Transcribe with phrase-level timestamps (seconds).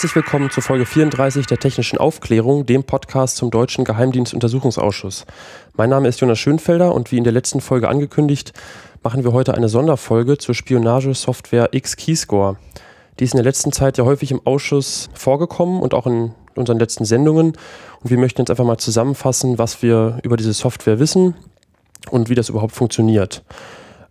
[0.00, 5.26] Herzlich willkommen zu Folge 34 der Technischen Aufklärung, dem Podcast zum Deutschen Geheimdienstuntersuchungsausschuss.
[5.76, 8.54] Mein Name ist Jonas Schönfelder und wie in der letzten Folge angekündigt,
[9.02, 12.56] machen wir heute eine Sonderfolge zur Spionagesoftware X-Keyscore.
[13.18, 16.78] Die ist in der letzten Zeit ja häufig im Ausschuss vorgekommen und auch in unseren
[16.78, 17.48] letzten Sendungen.
[18.02, 21.34] Und wir möchten jetzt einfach mal zusammenfassen, was wir über diese Software wissen
[22.10, 23.42] und wie das überhaupt funktioniert.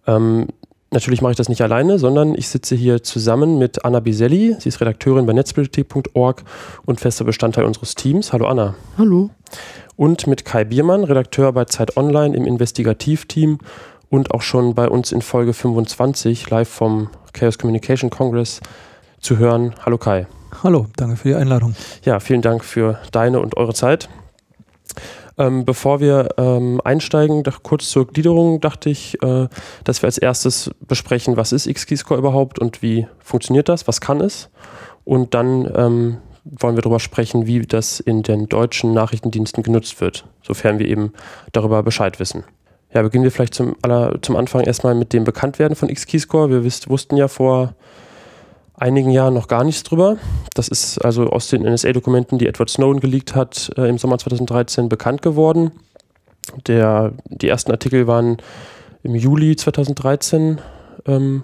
[0.05, 0.49] Ähm,
[0.91, 4.55] natürlich mache ich das nicht alleine, sondern ich sitze hier zusammen mit Anna Biselli.
[4.59, 6.43] Sie ist Redakteurin bei netzpolitik.org
[6.85, 8.33] und fester Bestandteil unseres Teams.
[8.33, 8.75] Hallo Anna.
[8.97, 9.29] Hallo.
[9.95, 13.59] Und mit Kai Biermann, Redakteur bei Zeit Online im Investigativteam
[14.09, 18.61] und auch schon bei uns in Folge 25 live vom Chaos Communication Congress
[19.19, 19.75] zu hören.
[19.85, 20.27] Hallo Kai.
[20.63, 21.75] Hallo, danke für die Einladung.
[22.03, 24.09] Ja, vielen Dank für deine und eure Zeit.
[25.39, 29.47] Ähm, bevor wir ähm, einsteigen, kurz zur Gliederung, dachte ich, äh,
[29.85, 34.19] dass wir als erstes besprechen, was ist XKeyscore überhaupt und wie funktioniert das, was kann
[34.19, 34.49] es.
[35.05, 40.25] Und dann ähm, wollen wir darüber sprechen, wie das in den deutschen Nachrichtendiensten genutzt wird,
[40.43, 41.13] sofern wir eben
[41.53, 42.43] darüber Bescheid wissen.
[42.93, 46.49] Ja, beginnen wir vielleicht zum, aller, zum Anfang erstmal mit dem Bekanntwerden von XKeyscore.
[46.49, 47.75] Wir wussten ja vor
[48.79, 50.17] einigen Jahren noch gar nichts drüber.
[50.53, 54.89] Das ist also aus den NSA-Dokumenten, die Edward Snowden geleakt hat, äh, im Sommer 2013
[54.89, 55.71] bekannt geworden.
[56.67, 58.37] Der, die ersten Artikel waren
[59.03, 60.59] im Juli 2013
[61.05, 61.43] ähm,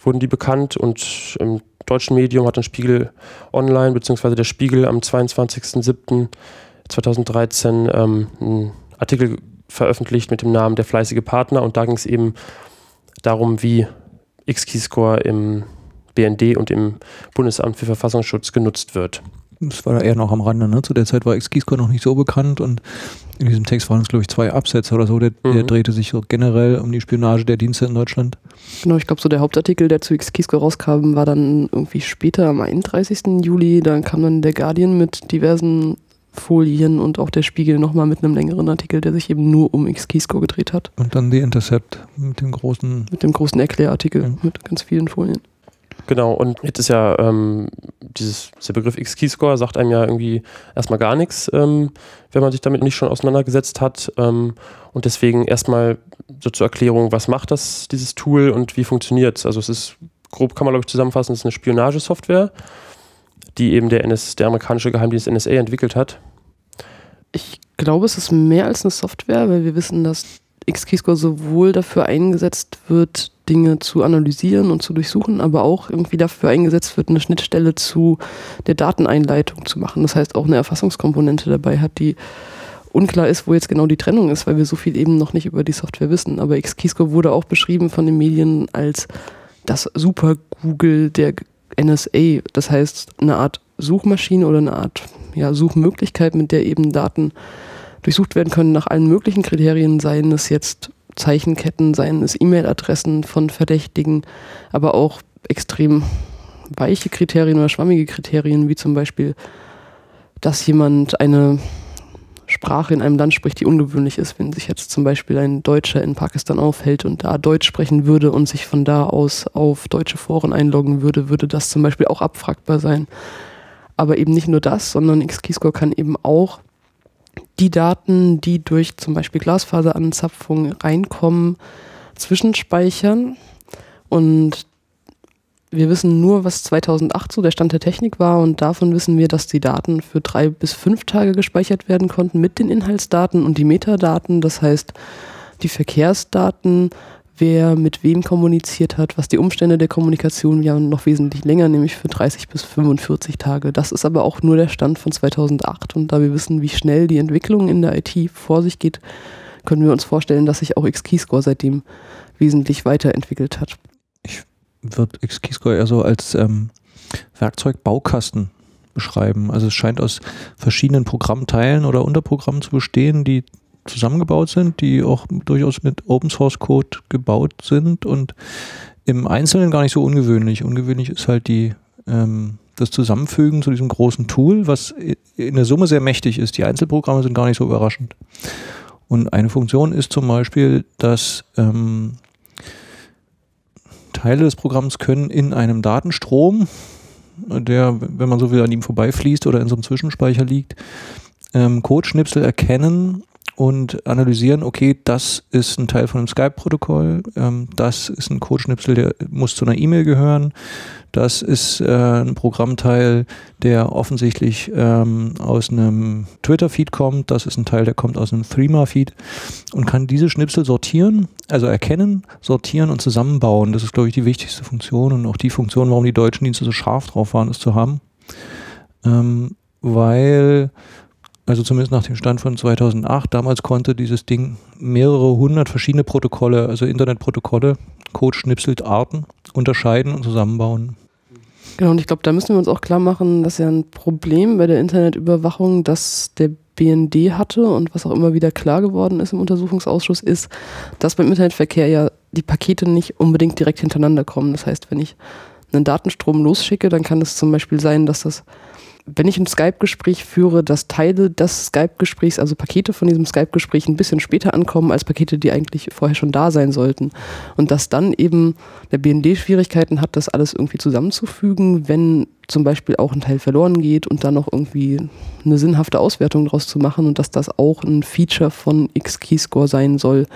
[0.00, 3.10] wurden die bekannt und im deutschen Medium hat ein Spiegel
[3.52, 11.24] Online beziehungsweise der Spiegel am 22.07.2013 ähm, einen Artikel veröffentlicht mit dem Namen Der fleißige
[11.24, 12.34] Partner und da ging es eben
[13.22, 13.86] darum, wie
[14.46, 15.64] X-Keyscore im
[16.18, 16.96] BND und im
[17.34, 19.22] Bundesamt für Verfassungsschutz genutzt wird.
[19.60, 20.68] Das war da eher noch am Rande.
[20.68, 20.82] Ne?
[20.82, 22.82] Zu der Zeit war Xkeyscore noch nicht so bekannt und
[23.38, 25.18] in diesem Text waren es, glaube ich, zwei Absätze oder so.
[25.18, 25.52] Der, mhm.
[25.52, 28.36] der, drehte sich so generell um die Spionage der Dienste in Deutschland.
[28.82, 32.60] Genau, ich glaube, so der Hauptartikel, der zu Xkeyscore rauskam, war dann irgendwie später am
[32.60, 33.44] 31.
[33.44, 33.80] Juli.
[33.80, 35.96] Dann kam dann der Guardian mit diversen
[36.32, 39.92] Folien und auch der Spiegel nochmal mit einem längeren Artikel, der sich eben nur um
[39.92, 40.90] Xkeyscore gedreht hat.
[40.96, 43.06] Und dann die Intercept mit dem großen...
[43.10, 44.30] Mit dem großen Erklärartikel ja.
[44.42, 45.40] mit ganz vielen Folien.
[46.08, 47.68] Genau, und jetzt ist ja ähm,
[48.00, 50.42] dieses, der Begriff X-Keyscore sagt einem ja irgendwie
[50.74, 51.90] erstmal gar nichts, ähm,
[52.32, 54.10] wenn man sich damit nicht schon auseinandergesetzt hat.
[54.16, 54.54] Ähm,
[54.94, 55.98] und deswegen erstmal
[56.42, 59.44] so zur Erklärung, was macht das, dieses Tool und wie funktioniert es?
[59.44, 59.96] Also es ist,
[60.30, 62.52] grob kann man glaube ich zusammenfassen, es ist eine Spionagesoftware,
[63.58, 66.20] die eben der, NS, der amerikanische Geheimdienst NSA entwickelt hat.
[67.32, 70.24] Ich glaube, es ist mehr als eine Software, weil wir wissen, dass
[70.64, 76.50] X-Keyscore sowohl dafür eingesetzt wird, Dinge zu analysieren und zu durchsuchen, aber auch irgendwie dafür
[76.50, 78.18] eingesetzt wird, eine Schnittstelle zu
[78.66, 80.02] der Dateneinleitung zu machen.
[80.02, 82.16] Das heißt, auch eine Erfassungskomponente dabei hat, die
[82.92, 85.46] unklar ist, wo jetzt genau die Trennung ist, weil wir so viel eben noch nicht
[85.46, 86.40] über die Software wissen.
[86.40, 89.08] Aber Xkeyscore wurde auch beschrieben von den Medien als
[89.66, 91.34] das Super Google der
[91.80, 92.40] NSA.
[92.52, 95.02] Das heißt, eine Art Suchmaschine oder eine Art
[95.34, 97.32] ja, Suchmöglichkeit, mit der eben Daten
[98.02, 103.50] durchsucht werden können nach allen möglichen Kriterien, seien es jetzt Zeichenketten, seien es E-Mail-Adressen von
[103.50, 104.22] Verdächtigen,
[104.72, 106.02] aber auch extrem
[106.76, 109.34] weiche Kriterien oder schwammige Kriterien, wie zum Beispiel,
[110.40, 111.58] dass jemand eine
[112.46, 116.02] Sprache in einem Land spricht, die ungewöhnlich ist, wenn sich jetzt zum Beispiel ein Deutscher
[116.02, 120.16] in Pakistan aufhält und da Deutsch sprechen würde und sich von da aus auf deutsche
[120.16, 123.06] Foren einloggen würde, würde das zum Beispiel auch abfragbar sein.
[123.96, 126.60] Aber eben nicht nur das, sondern X-Keyscore kann eben auch
[127.58, 131.56] die Daten, die durch zum Beispiel Glasfaseranzapfung reinkommen,
[132.14, 133.36] zwischenspeichern.
[134.08, 134.66] Und
[135.70, 139.28] wir wissen nur, was 2008 so der Stand der Technik war und davon wissen wir,
[139.28, 143.58] dass die Daten für drei bis fünf Tage gespeichert werden konnten mit den Inhaltsdaten und
[143.58, 144.94] die Metadaten, das heißt
[145.62, 146.90] die Verkehrsdaten,
[147.38, 151.96] wer mit wem kommuniziert hat, was die Umstände der Kommunikation ja noch wesentlich länger, nämlich
[151.96, 153.72] für 30 bis 45 Tage.
[153.72, 157.06] Das ist aber auch nur der Stand von 2008 und da wir wissen, wie schnell
[157.06, 159.00] die Entwicklung in der IT vor sich geht,
[159.64, 161.82] können wir uns vorstellen, dass sich auch X-Keyscore seitdem
[162.38, 163.76] wesentlich weiterentwickelt hat.
[164.22, 164.42] Ich
[164.82, 166.70] würde X-Keyscore eher so als ähm,
[167.38, 168.50] Werkzeugbaukasten
[168.94, 169.50] beschreiben.
[169.50, 170.20] Also es scheint aus
[170.56, 173.44] verschiedenen Programmteilen oder Unterprogrammen zu bestehen, die
[173.88, 178.34] zusammengebaut sind, die auch durchaus mit Open Source Code gebaut sind und
[179.04, 180.64] im Einzelnen gar nicht so ungewöhnlich.
[180.64, 181.74] Ungewöhnlich ist halt die,
[182.06, 184.94] ähm, das Zusammenfügen zu diesem großen Tool, was
[185.36, 186.58] in der Summe sehr mächtig ist.
[186.58, 188.14] Die Einzelprogramme sind gar nicht so überraschend.
[189.08, 192.16] Und eine Funktion ist zum Beispiel, dass ähm,
[194.12, 196.68] Teile des Programms können in einem Datenstrom,
[197.46, 200.76] der, wenn man so will, an ihm vorbeifließt oder in so einem Zwischenspeicher liegt,
[201.54, 203.22] ähm, Codeschnipsel erkennen
[203.58, 208.94] und analysieren, okay, das ist ein Teil von einem Skype-Protokoll, ähm, das ist ein Codeschnipsel,
[208.94, 210.52] der muss zu einer E-Mail gehören,
[211.10, 213.26] das ist äh, ein Programmteil,
[213.60, 218.48] der offensichtlich ähm, aus einem Twitter-Feed kommt, das ist ein Teil, der kommt aus einem
[218.48, 219.12] Threema-Feed
[219.72, 223.72] und kann diese Schnipsel sortieren, also erkennen, sortieren und zusammenbauen.
[223.72, 226.64] Das ist, glaube ich, die wichtigste Funktion und auch die Funktion, warum die deutschen Dienste
[226.64, 228.00] so scharf drauf waren, es zu haben.
[229.04, 230.70] Ähm, weil
[231.48, 236.68] also zumindest nach dem Stand von 2008, damals konnte dieses Ding mehrere hundert verschiedene Protokolle,
[236.68, 237.76] also Internetprotokolle,
[238.12, 239.24] Code-Schnipselt Arten
[239.54, 240.96] unterscheiden und zusammenbauen.
[241.78, 244.58] Genau, und ich glaube, da müssen wir uns auch klar machen, dass ja ein Problem
[244.58, 249.32] bei der Internetüberwachung, das der BND hatte und was auch immer wieder klar geworden ist
[249.32, 250.48] im Untersuchungsausschuss, ist,
[250.98, 254.52] dass beim Internetverkehr ja die Pakete nicht unbedingt direkt hintereinander kommen.
[254.52, 255.16] Das heißt, wenn ich
[255.72, 258.44] einen Datenstrom losschicke, dann kann es zum Beispiel sein, dass das
[259.14, 263.96] wenn ich ein Skype-Gespräch führe, dass Teile des Skype-Gesprächs, also Pakete von diesem Skype-Gespräch ein
[263.96, 267.10] bisschen später ankommen als Pakete, die eigentlich vorher schon da sein sollten.
[267.56, 268.54] Und dass dann eben
[268.92, 273.80] der BND Schwierigkeiten hat, das alles irgendwie zusammenzufügen, wenn zum Beispiel auch ein Teil verloren
[273.80, 274.98] geht und dann noch irgendwie
[275.44, 279.98] eine sinnhafte Auswertung daraus zu machen und dass das auch ein Feature von X-Keyscore sein
[279.98, 280.26] soll,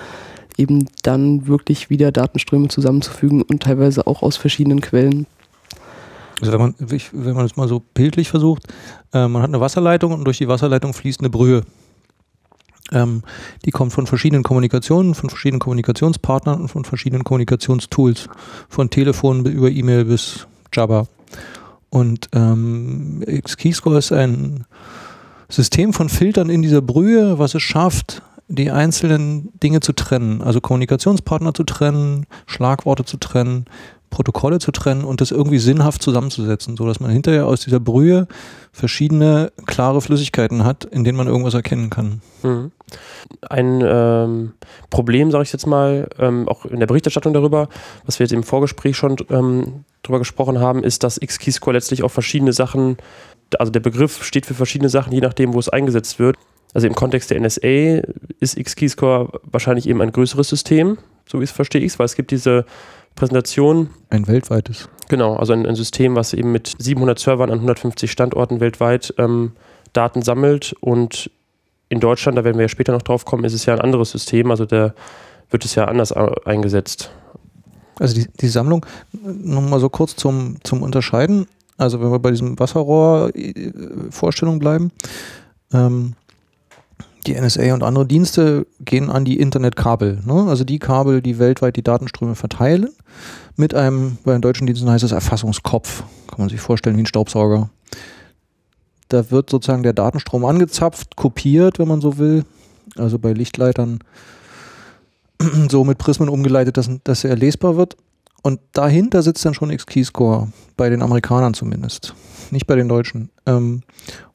[0.58, 5.26] eben dann wirklich wieder Datenströme zusammenzufügen und teilweise auch aus verschiedenen Quellen.
[6.42, 8.64] Also wenn man, wenn man es mal so bildlich versucht,
[9.12, 11.62] äh, man hat eine Wasserleitung und durch die Wasserleitung fließt eine Brühe.
[12.90, 13.22] Ähm,
[13.64, 18.28] die kommt von verschiedenen Kommunikationen, von verschiedenen Kommunikationspartnern und von verschiedenen Kommunikationstools.
[18.68, 21.06] Von Telefon über E-Mail bis Jabba.
[21.90, 24.64] Und ähm, X-Keyscore ist ein
[25.48, 30.60] System von Filtern in dieser Brühe, was es schafft, die einzelnen Dinge zu trennen, also
[30.60, 33.66] Kommunikationspartner zu trennen, Schlagworte zu trennen,
[34.12, 38.28] Protokolle zu trennen und das irgendwie sinnhaft zusammenzusetzen, sodass man hinterher aus dieser Brühe
[38.70, 42.20] verschiedene klare Flüssigkeiten hat, in denen man irgendwas erkennen kann.
[42.42, 42.70] Mhm.
[43.48, 44.52] Ein ähm,
[44.90, 47.68] Problem, sage ich jetzt mal, ähm, auch in der Berichterstattung darüber,
[48.04, 52.12] was wir jetzt im Vorgespräch schon ähm, drüber gesprochen haben, ist, dass X-Keyscore letztlich auf
[52.12, 52.98] verschiedene Sachen,
[53.58, 56.36] also der Begriff steht für verschiedene Sachen, je nachdem, wo es eingesetzt wird.
[56.74, 58.02] Also im Kontext der NSA
[58.40, 62.30] ist X-Keyscore wahrscheinlich eben ein größeres System, so wie es verstehe ich weil es gibt
[62.30, 62.66] diese
[63.14, 63.90] Präsentation.
[64.10, 64.88] Ein weltweites.
[65.08, 69.52] Genau, also ein, ein, System, was eben mit 700 Servern an 150 Standorten weltweit ähm,
[69.92, 71.30] Daten sammelt und
[71.88, 74.10] in Deutschland, da werden wir ja später noch drauf kommen, ist es ja ein anderes
[74.10, 74.94] System, also da
[75.50, 77.10] wird es ja anders eingesetzt.
[77.98, 82.58] Also die, die Sammlung, nochmal so kurz zum, zum Unterscheiden, also wenn wir bei diesem
[82.58, 84.90] Wasserrohr-Vorstellung bleiben,
[85.74, 86.14] ähm,
[87.26, 90.20] die NSA und andere Dienste gehen an die Internetkabel.
[90.24, 90.46] Ne?
[90.48, 92.88] Also die Kabel, die weltweit die Datenströme verteilen,
[93.56, 96.04] mit einem, bei den deutschen Diensten heißt es Erfassungskopf.
[96.28, 97.70] Kann man sich vorstellen wie ein Staubsauger.
[99.08, 102.44] Da wird sozusagen der Datenstrom angezapft, kopiert, wenn man so will.
[102.96, 104.00] Also bei Lichtleitern
[105.70, 107.96] so mit Prismen umgeleitet, dass, dass er lesbar wird.
[108.42, 112.14] Und dahinter sitzt dann schon X-Keyscore, bei den Amerikanern zumindest,
[112.50, 113.30] nicht bei den Deutschen.
[113.46, 113.82] Ähm,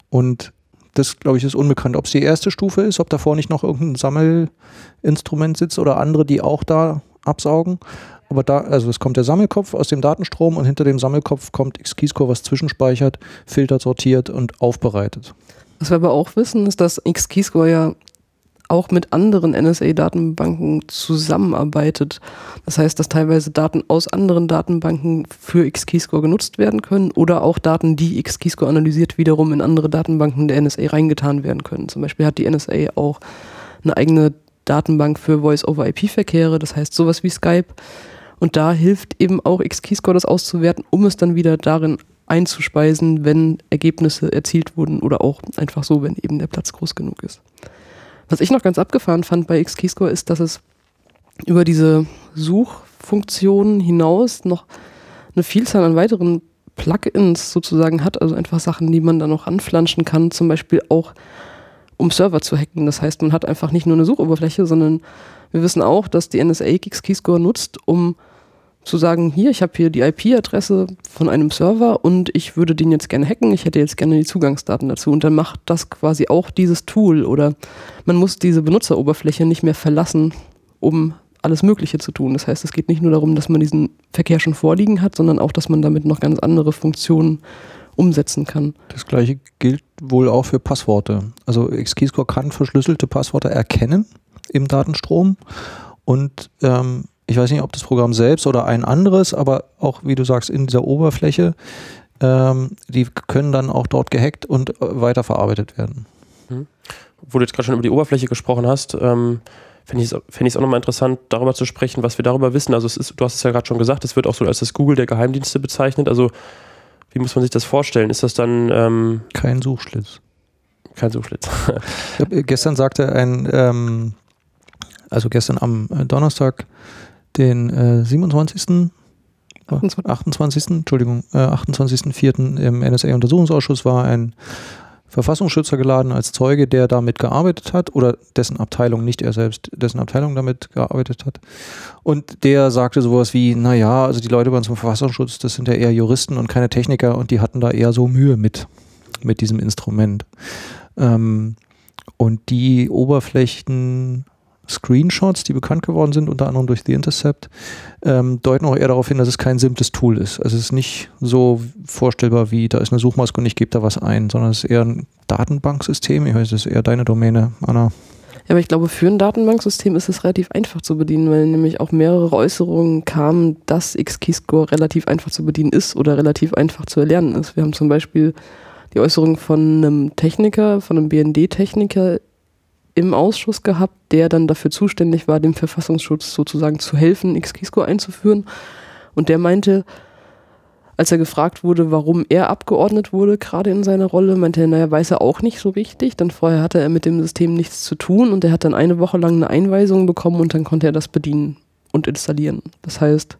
[0.08, 0.52] und
[0.98, 3.64] das, glaube ich, ist unbekannt, ob es die erste Stufe ist, ob davor nicht noch
[3.64, 7.78] irgendein Sammelinstrument sitzt oder andere, die auch da absaugen.
[8.30, 11.82] Aber da, also es kommt der Sammelkopf aus dem Datenstrom und hinter dem Sammelkopf kommt
[11.82, 15.34] Xkeyscore, was zwischenspeichert, filtert, sortiert und aufbereitet.
[15.78, 17.94] Was wir aber auch wissen, ist, dass Xkeyscore ja
[18.68, 22.20] auch mit anderen NSA-Datenbanken zusammenarbeitet.
[22.64, 27.58] Das heißt, dass teilweise Daten aus anderen Datenbanken für Xkeyscore genutzt werden können oder auch
[27.58, 31.88] Daten, die Xkeyscore analysiert, wiederum in andere Datenbanken der NSA reingetan werden können.
[31.88, 33.20] Zum Beispiel hat die NSA auch
[33.82, 34.34] eine eigene
[34.66, 37.66] Datenbank für Voice-over-IP-Verkehre, das heißt sowas wie Skype.
[38.38, 43.58] Und da hilft eben auch Xkeyscore das auszuwerten, um es dann wieder darin einzuspeisen, wenn
[43.70, 47.40] Ergebnisse erzielt wurden oder auch einfach so, wenn eben der Platz groß genug ist.
[48.28, 50.60] Was ich noch ganz abgefahren fand bei Xkeyscore ist, dass es
[51.46, 54.66] über diese Suchfunktionen hinaus noch
[55.34, 56.42] eine Vielzahl an weiteren
[56.76, 61.12] Plugins sozusagen hat, also einfach Sachen, die man da noch anflanschen kann, zum Beispiel auch
[61.96, 62.86] um Server zu hacken.
[62.86, 65.00] Das heißt, man hat einfach nicht nur eine Suchoberfläche, sondern
[65.50, 68.16] wir wissen auch, dass die NSA Xkeyscore nutzt, um
[68.88, 72.90] zu sagen, hier, ich habe hier die IP-Adresse von einem Server und ich würde den
[72.90, 76.28] jetzt gerne hacken, ich hätte jetzt gerne die Zugangsdaten dazu und dann macht das quasi
[76.28, 77.54] auch dieses Tool oder
[78.04, 80.32] man muss diese Benutzeroberfläche nicht mehr verlassen,
[80.80, 82.32] um alles Mögliche zu tun.
[82.32, 85.38] Das heißt, es geht nicht nur darum, dass man diesen Verkehr schon vorliegen hat, sondern
[85.38, 87.40] auch, dass man damit noch ganz andere Funktionen
[87.94, 88.74] umsetzen kann.
[88.88, 91.32] Das gleiche gilt wohl auch für Passworte.
[91.46, 94.06] Also Xkeyscore kann verschlüsselte Passworte erkennen
[94.50, 95.36] im Datenstrom
[96.04, 100.14] und ähm, ich weiß nicht, ob das Programm selbst oder ein anderes, aber auch, wie
[100.14, 101.54] du sagst, in dieser Oberfläche,
[102.20, 106.06] ähm, die können dann auch dort gehackt und äh, weiterverarbeitet werden.
[106.48, 106.66] Mhm.
[107.20, 109.42] wo du jetzt gerade schon über die Oberfläche gesprochen hast, ähm,
[109.84, 112.72] fände ich es fänd auch nochmal interessant, darüber zu sprechen, was wir darüber wissen.
[112.72, 114.72] Also ist, du hast es ja gerade schon gesagt, es wird auch so als das
[114.72, 116.08] Google der Geheimdienste bezeichnet.
[116.08, 116.30] Also
[117.10, 118.08] wie muss man sich das vorstellen?
[118.08, 120.20] Ist das dann ähm, kein Suchschlitz?
[120.94, 121.48] Kein Suchschlitz.
[122.30, 124.14] äh, gestern sagte ein, ähm,
[125.10, 126.66] also gestern am äh, Donnerstag,
[127.38, 128.90] den äh, 27.
[129.66, 130.06] 28.
[130.06, 130.70] 28.
[130.70, 132.58] Entschuldigung, äh, 28.04.
[132.58, 134.34] im NSA-Untersuchungsausschuss war ein
[135.08, 140.00] Verfassungsschützer geladen als Zeuge, der damit gearbeitet hat oder dessen Abteilung, nicht er selbst, dessen
[140.00, 141.40] Abteilung damit gearbeitet hat.
[142.02, 145.66] Und der sagte sowas wie, naja, also die Leute bei uns im Verfassungsschutz, das sind
[145.66, 148.68] ja eher Juristen und keine Techniker und die hatten da eher so Mühe mit,
[149.22, 150.26] mit diesem Instrument.
[150.98, 151.56] Ähm,
[152.18, 154.26] und die Oberflächen
[154.68, 157.48] Screenshots, die bekannt geworden sind, unter anderem durch The Intercept,
[158.02, 160.40] ähm, deuten auch eher darauf hin, dass es kein simples Tool ist.
[160.40, 163.82] Also es ist nicht so vorstellbar wie, da ist eine Suchmaske und ich gebe da
[163.82, 166.26] was ein, sondern es ist eher ein Datenbanksystem.
[166.26, 167.90] Ich weiß, das ist eher deine Domäne, Anna.
[168.48, 171.80] Ja, aber ich glaube, für ein Datenbanksystem ist es relativ einfach zu bedienen, weil nämlich
[171.80, 177.00] auch mehrere Äußerungen kamen, dass X-Keyscore relativ einfach zu bedienen ist oder relativ einfach zu
[177.00, 177.56] erlernen ist.
[177.56, 178.32] Wir haben zum Beispiel
[178.94, 182.20] die Äußerung von einem Techniker, von einem BND-Techniker
[182.98, 188.44] im Ausschuss gehabt, der dann dafür zuständig war, dem Verfassungsschutz sozusagen zu helfen, XKeyscore einzuführen.
[189.14, 189.84] Und der meinte,
[190.96, 194.90] als er gefragt wurde, warum er abgeordnet wurde, gerade in seiner Rolle, meinte er, naja,
[194.90, 197.94] weiß er auch nicht so richtig, denn vorher hatte er mit dem System nichts zu
[197.94, 200.92] tun und er hat dann eine Woche lang eine Einweisung bekommen und dann konnte er
[200.92, 201.56] das bedienen
[201.92, 202.62] und installieren.
[202.82, 203.38] Das heißt,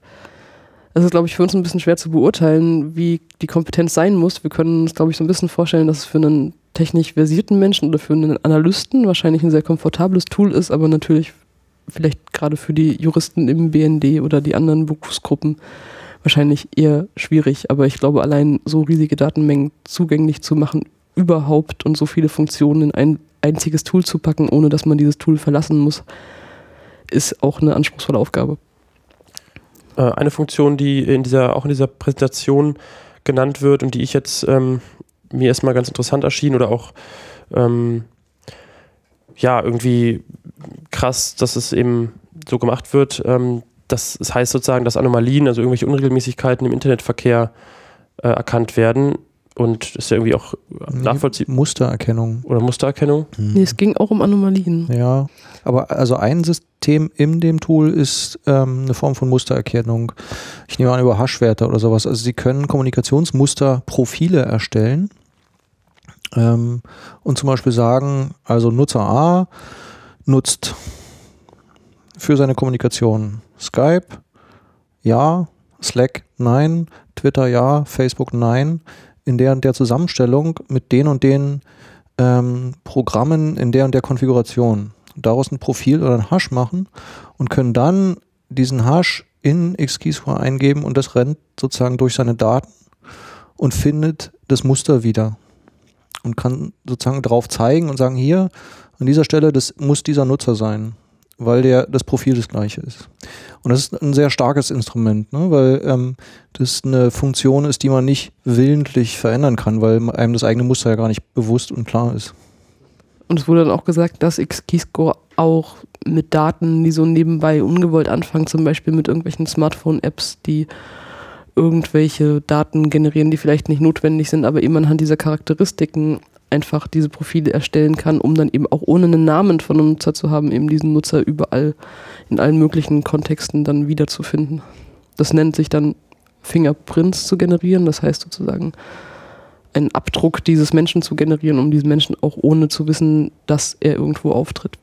[0.94, 4.14] es ist, glaube ich, für uns ein bisschen schwer zu beurteilen, wie die Kompetenz sein
[4.14, 4.44] muss.
[4.44, 7.58] Wir können uns, glaube ich, so ein bisschen vorstellen, dass es für einen technisch versierten
[7.58, 11.32] Menschen oder für einen Analysten wahrscheinlich ein sehr komfortables Tool ist, aber natürlich
[11.88, 15.56] vielleicht gerade für die Juristen im BND oder die anderen Berufsgruppen
[16.22, 17.68] wahrscheinlich eher schwierig.
[17.68, 20.84] Aber ich glaube, allein so riesige Datenmengen zugänglich zu machen
[21.16, 25.18] überhaupt und so viele Funktionen in ein einziges Tool zu packen, ohne dass man dieses
[25.18, 26.04] Tool verlassen muss,
[27.10, 28.56] ist auch eine anspruchsvolle Aufgabe.
[29.96, 32.76] Äh, eine Funktion, die in dieser, auch in dieser Präsentation
[33.24, 34.80] genannt wird und die ich jetzt ähm,
[35.32, 36.92] mir erstmal ganz interessant erschien oder auch
[37.54, 38.04] ähm,
[39.36, 40.22] ja, irgendwie
[40.90, 42.12] krass, dass es eben
[42.48, 43.22] so gemacht wird.
[43.24, 47.52] Ähm, das, das, heißt sozusagen, dass Anomalien, also irgendwelche Unregelmäßigkeiten im Internetverkehr
[48.22, 49.14] äh, erkannt werden.
[49.54, 50.54] Und das ist ja irgendwie auch
[50.92, 51.54] nachvollziehbar.
[51.56, 52.42] Mustererkennung.
[52.44, 53.26] Oder Mustererkennung?
[53.36, 53.54] Mhm.
[53.54, 54.88] Nee, es ging auch um Anomalien.
[54.92, 55.26] Ja,
[55.64, 60.12] aber also ein System in dem Tool ist ähm, eine Form von Mustererkennung.
[60.68, 62.06] Ich nehme an über Hashwerte oder sowas.
[62.06, 65.10] Also Sie können Kommunikationsmusterprofile erstellen
[66.36, 66.82] ähm,
[67.22, 69.48] und zum Beispiel sagen, also Nutzer A
[70.24, 70.74] nutzt
[72.16, 74.06] für seine Kommunikation Skype,
[75.02, 75.48] ja,
[75.82, 78.80] Slack, nein, Twitter, ja, Facebook, nein
[79.24, 81.60] in der und der Zusammenstellung mit den und den
[82.16, 84.92] ähm, Programmen in der und der Konfiguration.
[85.16, 86.88] Daraus ein Profil oder ein Hash machen
[87.36, 88.16] und können dann
[88.48, 92.72] diesen Hash in XKeyscore eingeben und das rennt sozusagen durch seine Daten
[93.56, 95.36] und findet das Muster wieder
[96.22, 98.48] und kann sozusagen drauf zeigen und sagen, hier
[98.98, 100.94] an dieser Stelle, das muss dieser Nutzer sein
[101.38, 103.08] weil der, das Profil das gleiche ist.
[103.62, 105.50] Und das ist ein sehr starkes Instrument, ne?
[105.50, 106.16] weil ähm,
[106.52, 110.90] das eine Funktion ist, die man nicht willentlich verändern kann, weil einem das eigene Muster
[110.90, 112.34] ja gar nicht bewusst und klar ist.
[113.28, 118.08] Und es wurde dann auch gesagt, dass XKeyscore auch mit Daten, die so nebenbei ungewollt
[118.08, 120.66] anfangen, zum Beispiel mit irgendwelchen Smartphone-Apps, die
[121.58, 127.08] irgendwelche Daten generieren, die vielleicht nicht notwendig sind, aber eben anhand dieser Charakteristiken einfach diese
[127.08, 130.52] Profile erstellen kann, um dann eben auch ohne einen Namen von einem Nutzer zu haben,
[130.52, 131.74] eben diesen Nutzer überall
[132.30, 134.62] in allen möglichen Kontexten dann wiederzufinden.
[135.16, 135.96] Das nennt sich dann
[136.42, 138.72] Fingerprints zu generieren, das heißt sozusagen
[139.74, 143.96] einen Abdruck dieses Menschen zu generieren, um diesen Menschen auch ohne zu wissen, dass er
[143.96, 144.78] irgendwo auftritt,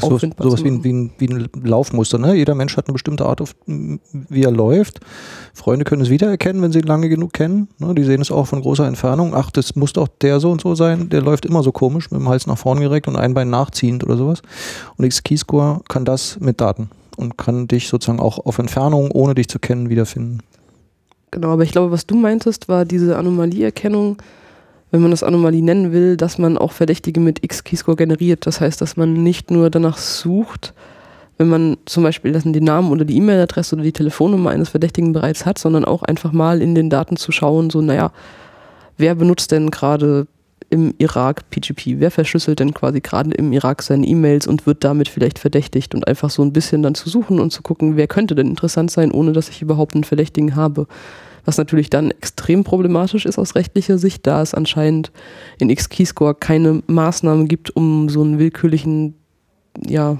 [0.00, 2.18] so, sowas wie ein, wie, ein, wie ein Laufmuster.
[2.18, 2.34] Ne?
[2.34, 5.00] Jeder Mensch hat eine bestimmte Art, auf, wie er läuft.
[5.54, 7.68] Freunde können es wiedererkennen, wenn sie ihn lange genug kennen.
[7.78, 7.94] Ne?
[7.94, 9.34] Die sehen es auch von großer Entfernung.
[9.34, 11.08] Ach, das muss doch der so und so sein.
[11.08, 14.04] Der läuft immer so komisch, mit dem Hals nach vorne gereckt und ein Bein nachziehend
[14.04, 14.42] oder sowas.
[14.96, 19.48] Und X-Keyscore kann das mit Daten und kann dich sozusagen auch auf Entfernung, ohne dich
[19.48, 20.40] zu kennen, wiederfinden.
[21.30, 24.16] Genau, aber ich glaube, was du meintest, war diese Anomalieerkennung
[24.90, 28.46] wenn man das Anomalie nennen will, dass man auch Verdächtige mit X-Keyscore generiert.
[28.46, 30.72] Das heißt, dass man nicht nur danach sucht,
[31.36, 35.46] wenn man zum Beispiel den Namen oder die E-Mail-Adresse oder die Telefonnummer eines Verdächtigen bereits
[35.46, 38.12] hat, sondern auch einfach mal in den Daten zu schauen, so, naja,
[38.96, 40.26] wer benutzt denn gerade
[40.70, 42.00] im Irak PGP?
[42.00, 46.06] Wer verschlüsselt denn quasi gerade im Irak seine E-Mails und wird damit vielleicht verdächtigt und
[46.06, 49.12] einfach so ein bisschen dann zu suchen und zu gucken, wer könnte denn interessant sein,
[49.12, 50.86] ohne dass ich überhaupt einen Verdächtigen habe
[51.48, 55.12] Was natürlich dann extrem problematisch ist aus rechtlicher Sicht, da es anscheinend
[55.58, 59.14] in X-Keyscore keine Maßnahmen gibt, um so einen willkürlichen,
[59.82, 60.18] ja,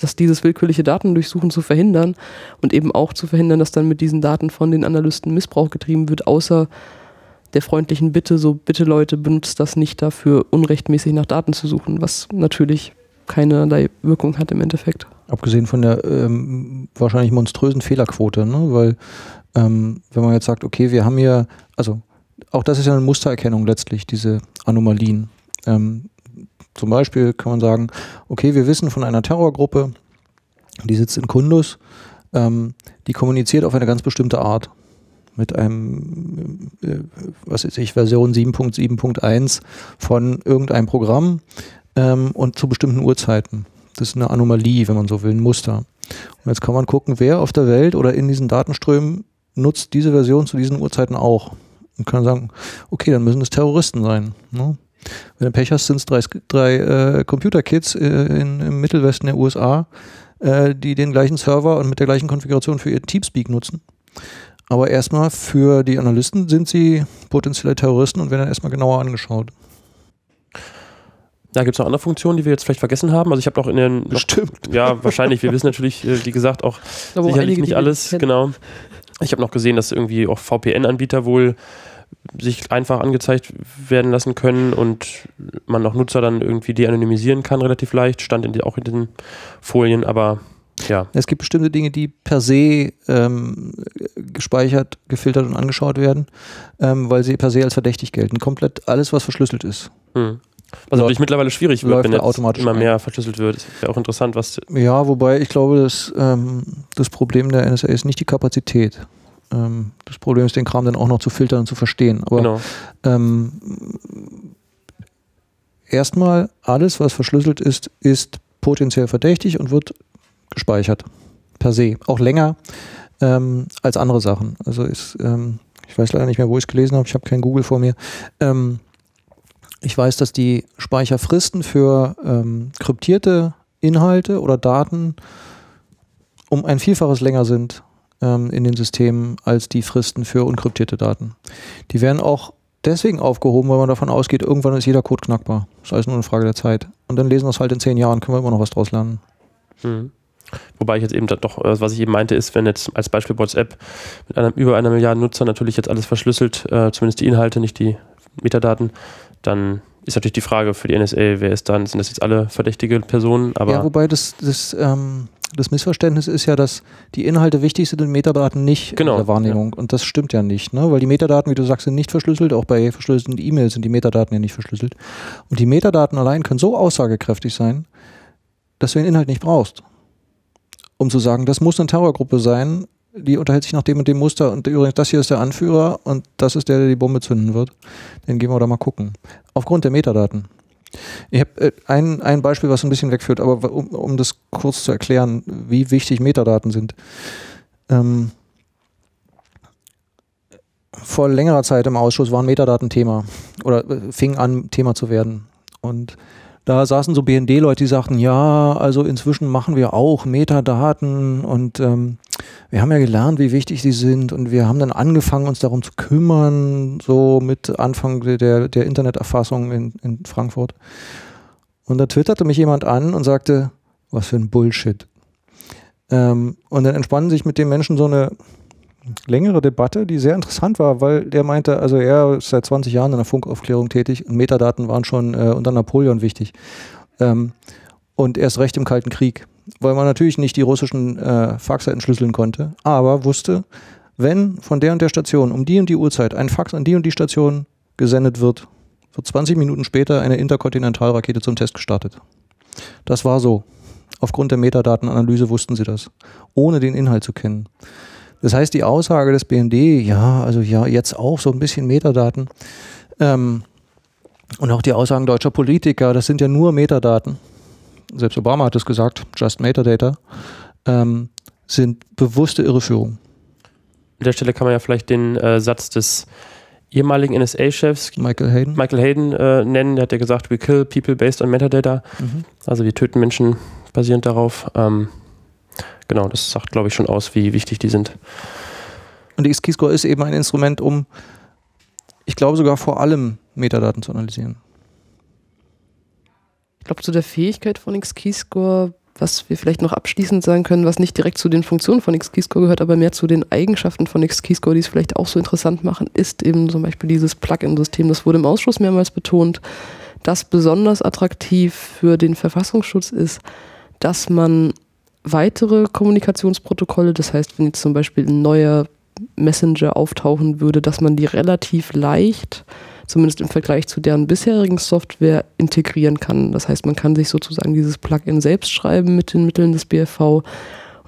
[0.00, 2.14] dass dieses willkürliche Datendurchsuchen zu verhindern
[2.62, 6.08] und eben auch zu verhindern, dass dann mit diesen Daten von den Analysten Missbrauch getrieben
[6.08, 6.68] wird, außer
[7.54, 12.00] der freundlichen Bitte, so bitte Leute, benutzt das nicht dafür, unrechtmäßig nach Daten zu suchen,
[12.00, 12.92] was natürlich
[13.26, 15.08] keinerlei Wirkung hat im Endeffekt.
[15.28, 18.72] Abgesehen von der ähm, wahrscheinlich monströsen Fehlerquote, ne?
[18.72, 18.96] weil
[19.54, 22.00] ähm, wenn man jetzt sagt, okay, wir haben hier, also
[22.50, 25.28] auch das ist ja eine Mustererkennung letztlich, diese Anomalien.
[25.66, 26.10] Ähm,
[26.74, 27.88] zum Beispiel kann man sagen,
[28.28, 29.92] okay, wir wissen von einer Terrorgruppe,
[30.84, 31.78] die sitzt in Kundus,
[32.32, 32.74] ähm,
[33.06, 34.70] die kommuniziert auf eine ganz bestimmte Art
[35.34, 36.98] mit einem, äh,
[37.46, 39.60] was weiß ich, Version 7.7.1
[39.98, 41.40] von irgendeinem Programm
[41.96, 43.66] ähm, und zu bestimmten Uhrzeiten.
[43.96, 45.78] Das ist eine Anomalie, wenn man so will, ein Muster.
[46.44, 49.24] Und jetzt kann man gucken, wer auf der Welt oder in diesen Datenströmen
[49.58, 51.52] nutzt diese Version zu diesen Uhrzeiten auch.
[51.98, 52.50] Und kann sagen,
[52.90, 54.34] okay, dann müssen es Terroristen sein.
[54.52, 54.76] Ne?
[55.38, 59.36] Wenn du Pech hast, sind es drei, drei äh, Computerkits äh, in, im Mittelwesten der
[59.36, 59.86] USA,
[60.38, 63.80] äh, die den gleichen Server und mit der gleichen Konfiguration für ihr Teamspeak nutzen.
[64.68, 69.50] Aber erstmal für die Analysten sind sie potenzielle Terroristen und werden dann erstmal genauer angeschaut.
[71.52, 73.32] Da gibt es noch andere Funktionen, die wir jetzt vielleicht vergessen haben.
[73.32, 74.02] Also ich habe noch in den...
[74.02, 74.68] Noch, Stimmt.
[74.70, 75.42] Ja, wahrscheinlich.
[75.42, 76.78] Wir wissen natürlich, äh, wie gesagt, auch
[77.14, 78.14] Aber sicherlich einige, nicht alles.
[78.18, 78.50] Genau.
[79.20, 81.56] Ich habe noch gesehen, dass irgendwie auch VPN-Anbieter wohl
[82.40, 83.52] sich einfach angezeigt
[83.88, 85.28] werden lassen können und
[85.66, 88.22] man noch Nutzer dann irgendwie de-anonymisieren kann, relativ leicht.
[88.22, 89.08] Stand in die, auch in den
[89.60, 90.40] Folien, aber
[90.86, 91.08] ja.
[91.12, 93.72] Es gibt bestimmte Dinge, die per se ähm,
[94.14, 96.26] gespeichert, gefiltert und angeschaut werden,
[96.78, 98.38] ähm, weil sie per se als verdächtig gelten.
[98.38, 99.90] Komplett alles, was verschlüsselt ist.
[100.14, 100.40] Hm.
[100.90, 102.78] Was natürlich mittlerweile schwierig wird, wenn jetzt immer ein.
[102.78, 103.56] mehr verschlüsselt wird.
[103.56, 104.60] Ist ja auch interessant, was.
[104.70, 106.62] Ja, wobei ich glaube, dass, ähm,
[106.94, 109.00] das Problem der NSA ist nicht die Kapazität.
[109.52, 112.22] Ähm, das Problem ist, den Kram dann auch noch zu filtern und zu verstehen.
[112.24, 112.60] Aber genau.
[113.04, 113.52] ähm,
[115.86, 119.94] erstmal, alles, was verschlüsselt ist, ist potenziell verdächtig und wird
[120.50, 121.04] gespeichert.
[121.58, 121.96] Per se.
[122.06, 122.56] Auch länger
[123.20, 124.56] ähm, als andere Sachen.
[124.64, 127.28] Also ist, ähm, ich weiß leider nicht mehr, wo ich es gelesen habe, ich habe
[127.28, 127.94] kein Google vor mir.
[128.40, 128.80] Ähm,
[129.80, 135.14] ich weiß, dass die Speicherfristen für ähm, kryptierte Inhalte oder Daten
[136.48, 137.82] um ein Vielfaches länger sind
[138.20, 141.34] ähm, in den Systemen als die Fristen für unkryptierte Daten.
[141.90, 142.52] Die werden auch
[142.84, 145.68] deswegen aufgehoben, weil man davon ausgeht, irgendwann ist jeder Code knackbar.
[145.80, 146.88] Das ist alles nur eine Frage der Zeit.
[147.06, 148.90] Und dann lesen wir es halt in zehn Jahren, können wir immer noch was draus
[148.90, 149.20] lernen.
[149.82, 150.10] Mhm.
[150.78, 153.38] Wobei ich jetzt eben doch, äh, was ich eben meinte, ist, wenn jetzt als Beispiel
[153.38, 153.76] WhatsApp
[154.28, 157.78] mit einer, über einer Milliarde Nutzer natürlich jetzt alles verschlüsselt, äh, zumindest die Inhalte, nicht
[157.78, 157.96] die
[158.42, 158.90] Metadaten,
[159.42, 162.48] dann ist natürlich die Frage für die NSA, wer ist dann, sind das jetzt alle
[162.48, 163.54] verdächtige Personen?
[163.56, 166.82] Aber ja, wobei das, das, ähm, das Missverständnis ist ja, dass
[167.14, 169.72] die Inhalte wichtig sind und Metadaten nicht Genau, in der Wahrnehmung.
[169.72, 170.90] Und das stimmt ja nicht, ne?
[170.90, 172.52] weil die Metadaten, wie du sagst, sind nicht verschlüsselt.
[172.52, 174.94] Auch bei verschlüsselten E-Mails sind die Metadaten ja nicht verschlüsselt.
[175.50, 177.86] Und die Metadaten allein können so aussagekräftig sein,
[178.78, 179.82] dass du den Inhalt nicht brauchst.
[180.96, 182.86] Um zu sagen, das muss eine Terrorgruppe sein,
[183.22, 186.00] die unterhält sich nach dem und dem Muster und übrigens, das hier ist der Anführer
[186.04, 187.70] und das ist der, der die Bombe zünden wird.
[188.26, 189.12] Dann gehen wir da mal gucken.
[189.54, 190.44] Aufgrund der Metadaten.
[191.30, 194.84] Ich habe äh, ein, ein Beispiel, was ein bisschen wegführt, aber um, um das kurz
[194.84, 196.94] zu erklären, wie wichtig Metadaten sind.
[197.88, 198.30] Ähm,
[200.92, 203.24] vor längerer Zeit im Ausschuss waren Metadaten Thema
[203.64, 205.46] oder äh, fing an, Thema zu werden.
[205.80, 206.16] Und
[206.68, 212.18] da saßen so BND-Leute, die sagten, ja, also inzwischen machen wir auch Metadaten und ähm,
[212.68, 215.82] wir haben ja gelernt, wie wichtig sie sind und wir haben dann angefangen, uns darum
[215.82, 220.74] zu kümmern, so mit Anfang der, der Interneterfassung in, in Frankfurt.
[221.86, 223.70] Und da twitterte mich jemand an und sagte,
[224.10, 225.08] was für ein Bullshit.
[226.10, 228.32] Ähm, und dann entspann sich mit dem Menschen so eine
[229.26, 233.12] längere Debatte, die sehr interessant war, weil der meinte, also er ist seit 20 Jahren
[233.12, 236.52] in der Funkaufklärung tätig und Metadaten waren schon äh, unter Napoleon wichtig.
[237.20, 237.52] Ähm,
[238.16, 239.46] und erst recht im Kalten Krieg,
[239.80, 243.64] weil man natürlich nicht die russischen äh, Faxe entschlüsseln konnte, aber wusste,
[244.16, 246.96] wenn von der und der Station um die und die Uhrzeit ein Fax an die
[246.96, 248.66] und die Station gesendet wird,
[249.14, 252.20] wird 20 Minuten später eine Interkontinentalrakete zum Test gestartet.
[253.04, 253.64] Das war so.
[254.20, 256.10] Aufgrund der Metadatenanalyse wussten sie das,
[256.54, 257.68] ohne den Inhalt zu kennen.
[258.40, 262.48] Das heißt, die Aussage des BND, ja, also ja, jetzt auch so ein bisschen Metadaten,
[263.20, 263.62] ähm,
[264.58, 267.38] und auch die Aussagen deutscher Politiker, das sind ja nur Metadaten,
[268.14, 270.16] selbst Obama hat es gesagt, just Metadata,
[270.86, 271.28] ähm,
[271.66, 273.18] sind bewusste Irreführung.
[274.20, 276.26] an der Stelle kann man ja vielleicht den äh, Satz des
[276.90, 278.74] ehemaligen NSA-Chefs Michael Hayden.
[278.74, 279.96] Michael Hayden äh, nennen.
[279.96, 282.02] Der hat ja gesagt, we kill people based on metadata.
[282.18, 282.44] Mhm.
[282.66, 283.56] Also wir töten Menschen
[283.92, 284.70] basierend darauf.
[284.74, 285.08] Ähm,
[286.08, 288.12] genau, das sagt, glaube ich, schon aus, wie wichtig die sind.
[289.36, 291.06] Und die XKeyscore ist eben ein Instrument, um,
[292.24, 294.56] ich glaube sogar vor allem Metadaten zu analysieren.
[296.80, 300.98] Ich glaube, zu der Fähigkeit von XKeyscore, was wir vielleicht noch abschließend sagen können, was
[300.98, 304.74] nicht direkt zu den Funktionen von XKeyscore gehört, aber mehr zu den Eigenschaften von XKeyscore,
[304.74, 308.08] die es vielleicht auch so interessant machen, ist eben zum Beispiel dieses Plugin-System.
[308.08, 309.60] Das wurde im Ausschuss mehrmals betont,
[310.22, 313.40] das besonders attraktiv für den Verfassungsschutz ist,
[314.00, 314.72] dass man
[315.32, 318.86] weitere Kommunikationsprotokolle, das heißt, wenn jetzt zum Beispiel ein neuer
[319.36, 322.64] Messenger auftauchen würde, dass man die relativ leicht,
[323.06, 326.52] zumindest im Vergleich zu deren bisherigen Software, integrieren kann.
[326.52, 330.42] Das heißt, man kann sich sozusagen dieses Plugin selbst schreiben mit den Mitteln des BFV.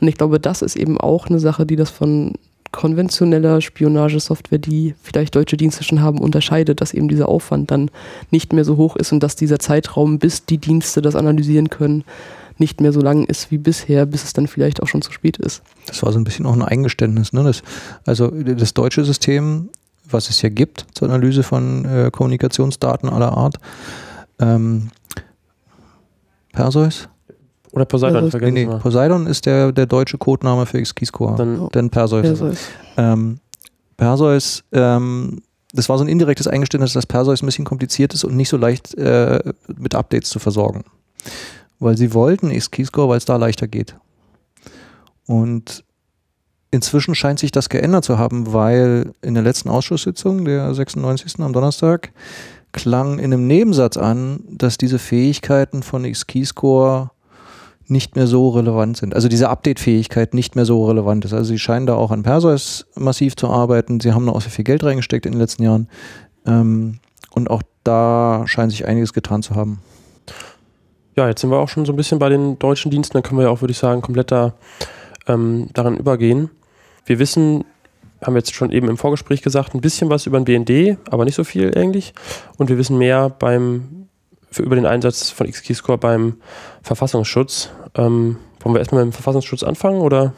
[0.00, 2.35] Und ich glaube, das ist eben auch eine Sache, die das von
[2.72, 7.90] konventioneller Spionagesoftware, die vielleicht deutsche Dienste schon haben, unterscheidet, dass eben dieser Aufwand dann
[8.30, 12.04] nicht mehr so hoch ist und dass dieser Zeitraum, bis die Dienste das analysieren können,
[12.61, 15.38] nicht mehr so lang ist wie bisher, bis es dann vielleicht auch schon zu spät
[15.38, 15.62] ist.
[15.87, 17.33] Das war so ein bisschen auch ein Eingeständnis.
[17.33, 17.42] Ne?
[17.42, 17.62] Das,
[18.07, 19.70] also das deutsche System,
[20.09, 23.57] was es ja gibt zur Analyse von äh, Kommunikationsdaten aller Art,
[24.38, 24.90] ähm,
[26.53, 27.09] Perseus?
[27.73, 31.37] Oder Poseidon, also, vergessen nee, nee, Poseidon ist der, der deutsche Codename für XKeyscore.
[31.37, 32.23] Dann, dann Perseus.
[32.23, 32.59] Perseus,
[32.96, 33.38] ähm,
[33.96, 35.42] Perseus ähm,
[35.73, 38.57] das war so ein indirektes Eingeständnis, dass Perseus ein bisschen kompliziert ist und nicht so
[38.57, 39.38] leicht äh,
[39.77, 40.83] mit Updates zu versorgen
[41.80, 43.96] weil sie wollten X-Keyscore, weil es da leichter geht.
[45.26, 45.84] Und
[46.70, 51.40] inzwischen scheint sich das geändert zu haben, weil in der letzten Ausschusssitzung, der 96.
[51.40, 52.12] am Donnerstag,
[52.72, 57.10] klang in einem Nebensatz an, dass diese Fähigkeiten von X-Keyscore
[57.88, 59.14] nicht mehr so relevant sind.
[59.14, 61.32] Also diese Update-Fähigkeit nicht mehr so relevant ist.
[61.32, 63.98] Also sie scheinen da auch an Perseus massiv zu arbeiten.
[63.98, 65.88] Sie haben da auch sehr viel Geld reingesteckt in den letzten Jahren.
[66.46, 67.00] Ähm,
[67.32, 69.80] und auch da scheint sich einiges getan zu haben.
[71.20, 73.38] Ja, jetzt sind wir auch schon so ein bisschen bei den deutschen Diensten, dann können
[73.38, 74.54] wir ja auch, würde ich sagen, komplett da,
[75.26, 76.48] ähm, daran übergehen.
[77.04, 77.66] Wir wissen,
[78.22, 81.26] haben wir jetzt schon eben im Vorgespräch gesagt, ein bisschen was über den BND, aber
[81.26, 82.14] nicht so viel eigentlich.
[82.56, 84.09] Und wir wissen mehr beim,
[84.50, 86.37] für, über den Einsatz von XKeyscore beim
[86.80, 87.68] Verfassungsschutz.
[87.96, 90.33] Ähm, wollen wir erstmal mit dem Verfassungsschutz anfangen oder?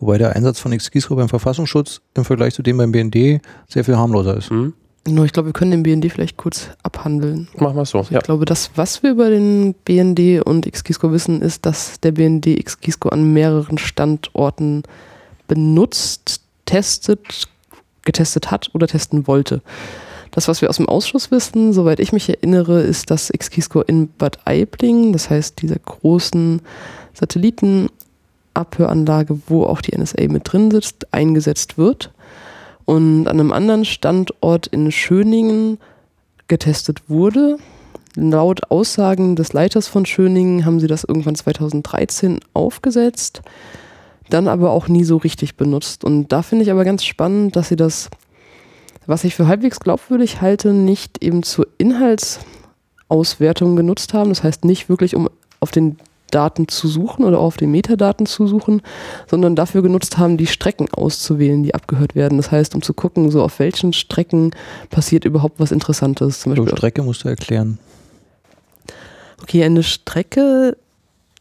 [0.00, 3.98] Wobei der Einsatz von XKeyscore beim Verfassungsschutz im Vergleich zu dem beim BND sehr viel
[3.98, 4.50] harmloser ist.
[4.50, 4.72] Mhm.
[5.08, 7.48] Nur ich glaube, wir können den BND vielleicht kurz abhandeln.
[7.56, 7.98] Machen wir es so.
[7.98, 8.20] Also ich ja.
[8.20, 13.08] glaube, das, was wir über den BND und XKISCO wissen, ist, dass der BND XKISCO
[13.08, 14.84] an mehreren Standorten
[15.48, 17.48] benutzt, testet,
[18.02, 19.60] getestet hat oder testen wollte.
[20.30, 24.08] Das, was wir aus dem Ausschuss wissen, soweit ich mich erinnere, ist, dass XKISCO in
[24.08, 26.62] Bad Aibling, das heißt dieser großen
[27.14, 32.12] Satellitenabhöranlage, wo auch die NSA mit drin sitzt, eingesetzt wird
[32.92, 35.78] und an einem anderen Standort in Schöningen
[36.46, 37.56] getestet wurde.
[38.16, 43.40] Laut Aussagen des Leiters von Schöningen haben sie das irgendwann 2013 aufgesetzt,
[44.28, 46.04] dann aber auch nie so richtig benutzt.
[46.04, 48.10] Und da finde ich aber ganz spannend, dass sie das,
[49.06, 54.28] was ich für halbwegs glaubwürdig halte, nicht eben zur Inhaltsauswertung genutzt haben.
[54.28, 55.96] Das heißt nicht wirklich, um auf den
[56.34, 58.82] Daten zu suchen oder auf den Metadaten zu suchen,
[59.28, 62.38] sondern dafür genutzt haben, die Strecken auszuwählen, die abgehört werden.
[62.38, 64.50] Das heißt, um zu gucken, so auf welchen Strecken
[64.90, 66.40] passiert überhaupt was Interessantes.
[66.40, 67.78] Zum Beispiel Strecke musst du erklären.
[69.42, 70.76] Okay, eine Strecke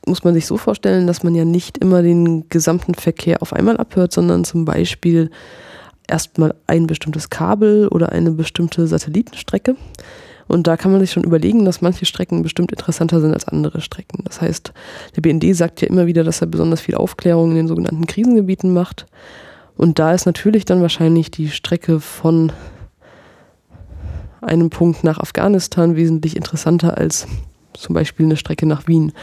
[0.06, 3.78] muss man sich so vorstellen, dass man ja nicht immer den gesamten Verkehr auf einmal
[3.78, 5.30] abhört, sondern zum Beispiel
[6.08, 9.76] erstmal ein bestimmtes Kabel oder eine bestimmte Satellitenstrecke.
[10.52, 13.80] Und da kann man sich schon überlegen, dass manche Strecken bestimmt interessanter sind als andere
[13.80, 14.26] Strecken.
[14.26, 14.74] Das heißt,
[15.16, 18.74] der BND sagt ja immer wieder, dass er besonders viel Aufklärung in den sogenannten Krisengebieten
[18.74, 19.06] macht.
[19.78, 22.52] Und da ist natürlich dann wahrscheinlich die Strecke von
[24.42, 27.28] einem Punkt nach Afghanistan wesentlich interessanter als
[27.74, 29.14] zum Beispiel eine Strecke nach Wien.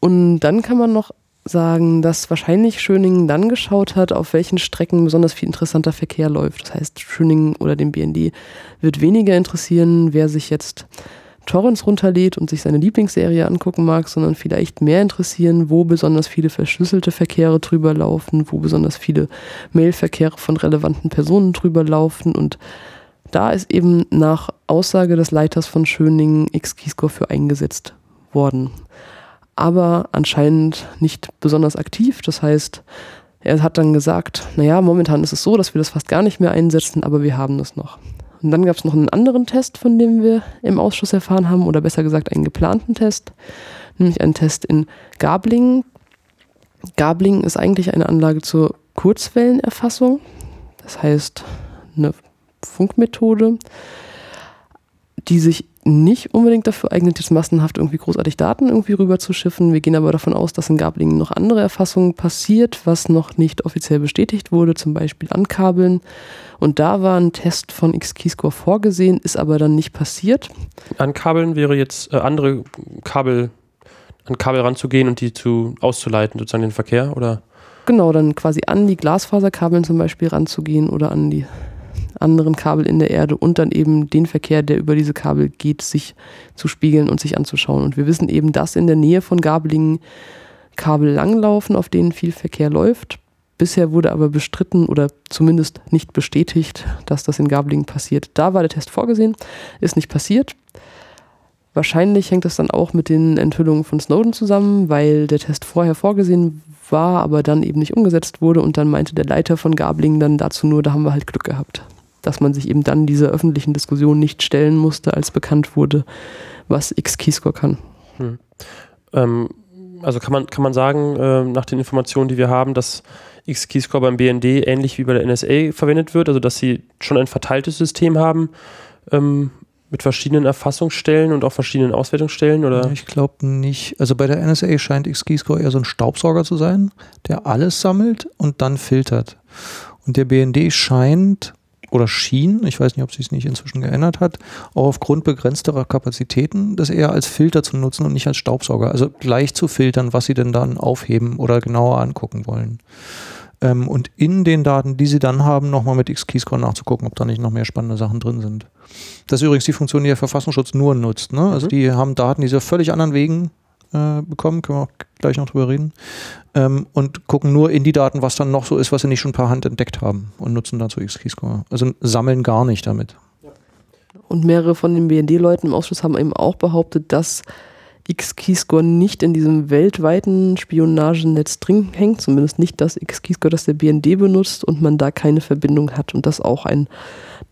[0.00, 1.10] Und dann kann man noch
[1.44, 6.62] sagen, dass wahrscheinlich Schöningen dann geschaut hat, auf welchen Strecken besonders viel interessanter Verkehr läuft.
[6.62, 8.32] Das heißt, Schöningen oder den BND
[8.80, 10.86] wird weniger interessieren, wer sich jetzt
[11.44, 16.48] Torrents runterlädt und sich seine Lieblingsserie angucken mag, sondern vielleicht mehr interessieren, wo besonders viele
[16.48, 19.28] verschlüsselte Verkehre drüber laufen, wo besonders viele
[19.72, 22.58] Mailverkehre von relevanten Personen drüber laufen und
[23.30, 27.94] da ist eben nach Aussage des Leiters von Schöningen X-Keyscore für eingesetzt
[28.32, 28.70] worden
[29.56, 32.22] aber anscheinend nicht besonders aktiv.
[32.22, 32.82] Das heißt,
[33.40, 36.40] er hat dann gesagt, naja, momentan ist es so, dass wir das fast gar nicht
[36.40, 37.98] mehr einsetzen, aber wir haben das noch.
[38.42, 41.66] Und dann gab es noch einen anderen Test, von dem wir im Ausschuss erfahren haben,
[41.66, 43.32] oder besser gesagt einen geplanten Test,
[43.98, 44.86] nämlich einen Test in
[45.18, 45.84] Gabling.
[46.96, 50.20] Gabling ist eigentlich eine Anlage zur Kurzwellenerfassung,
[50.82, 51.44] das heißt
[51.96, 52.12] eine
[52.62, 53.58] Funkmethode.
[55.28, 59.72] Die sich nicht unbedingt dafür eignet, jetzt massenhaft irgendwie großartig Daten irgendwie rüber zu schiffen.
[59.72, 63.66] Wir gehen aber davon aus, dass in Gablingen noch andere Erfassungen passiert, was noch nicht
[63.66, 66.00] offiziell bestätigt wurde, zum Beispiel Ankabeln.
[66.58, 70.48] Und da war ein Test von X-Keyscore vorgesehen, ist aber dann nicht passiert.
[70.96, 72.64] Ankabeln wäre jetzt äh, andere
[73.04, 73.50] Kabel,
[74.24, 77.42] an Kabel ranzugehen und die zu auszuleiten, sozusagen den Verkehr, oder?
[77.86, 81.44] Genau, dann quasi an die Glasfaserkabeln zum Beispiel ranzugehen oder an die
[82.24, 85.82] anderen Kabel in der Erde und dann eben den Verkehr, der über diese Kabel geht,
[85.82, 86.14] sich
[86.56, 87.84] zu spiegeln und sich anzuschauen.
[87.84, 90.00] Und wir wissen eben, dass in der Nähe von Gabelingen
[90.76, 93.18] Kabel langlaufen, auf denen viel Verkehr läuft.
[93.58, 98.30] Bisher wurde aber bestritten oder zumindest nicht bestätigt, dass das in Gabelingen passiert.
[98.34, 99.36] Da war der Test vorgesehen,
[99.80, 100.56] ist nicht passiert.
[101.72, 105.94] Wahrscheinlich hängt das dann auch mit den Enthüllungen von Snowden zusammen, weil der Test vorher
[105.94, 110.20] vorgesehen war, aber dann eben nicht umgesetzt wurde und dann meinte der Leiter von Gablingen
[110.20, 111.84] dann dazu nur, da haben wir halt Glück gehabt
[112.26, 116.04] dass man sich eben dann dieser öffentlichen Diskussion nicht stellen musste, als bekannt wurde,
[116.68, 117.78] was X-Keyscore kann.
[118.16, 118.38] Hm.
[119.12, 119.48] Ähm,
[120.02, 123.02] also kann man, kann man sagen, äh, nach den Informationen, die wir haben, dass
[123.46, 127.26] X-Keyscore beim BND ähnlich wie bei der NSA verwendet wird, also dass sie schon ein
[127.26, 128.50] verteiltes System haben
[129.12, 129.50] ähm,
[129.90, 132.64] mit verschiedenen Erfassungsstellen und auch verschiedenen Auswertungsstellen?
[132.64, 132.90] Oder?
[132.92, 134.00] Ich glaube nicht.
[134.00, 136.90] Also bei der NSA scheint X-Keyscore eher so ein Staubsauger zu sein,
[137.28, 139.36] der alles sammelt und dann filtert.
[140.06, 141.54] Und der BND scheint
[141.94, 144.38] oder schien, ich weiß nicht, ob sich es nicht inzwischen geändert hat,
[144.74, 148.90] auch aufgrund begrenzterer Kapazitäten das eher als Filter zu nutzen und nicht als Staubsauger.
[148.90, 152.80] Also gleich zu filtern, was sie denn dann aufheben oder genauer angucken wollen.
[153.60, 157.24] Ähm, und in den Daten, die sie dann haben, nochmal mit X-Keyscore nachzugucken, ob da
[157.24, 158.66] nicht noch mehr spannende Sachen drin sind.
[159.28, 161.32] Das ist übrigens die Funktion, die der Verfassungsschutz nur nutzt.
[161.32, 161.48] Ne?
[161.48, 161.70] Also mhm.
[161.70, 163.52] die haben Daten, die sie auf völlig anderen Wegen
[163.94, 165.92] äh, bekommen, können wir auch gleich noch drüber reden,
[166.54, 169.20] ähm, und gucken nur in die Daten, was dann noch so ist, was sie nicht
[169.20, 171.64] schon per Hand entdeckt haben und nutzen dazu X-Keyscore.
[171.70, 173.16] Also sammeln gar nicht damit.
[174.28, 177.42] Und mehrere von den BND-Leuten im Ausschuss haben eben auch behauptet, dass
[178.06, 184.18] X-Keyscore nicht in diesem weltweiten Spionagenetz drin hängt, zumindest nicht das X-Keyscore, das der BND
[184.18, 186.88] benutzt und man da keine Verbindung hat und das auch ein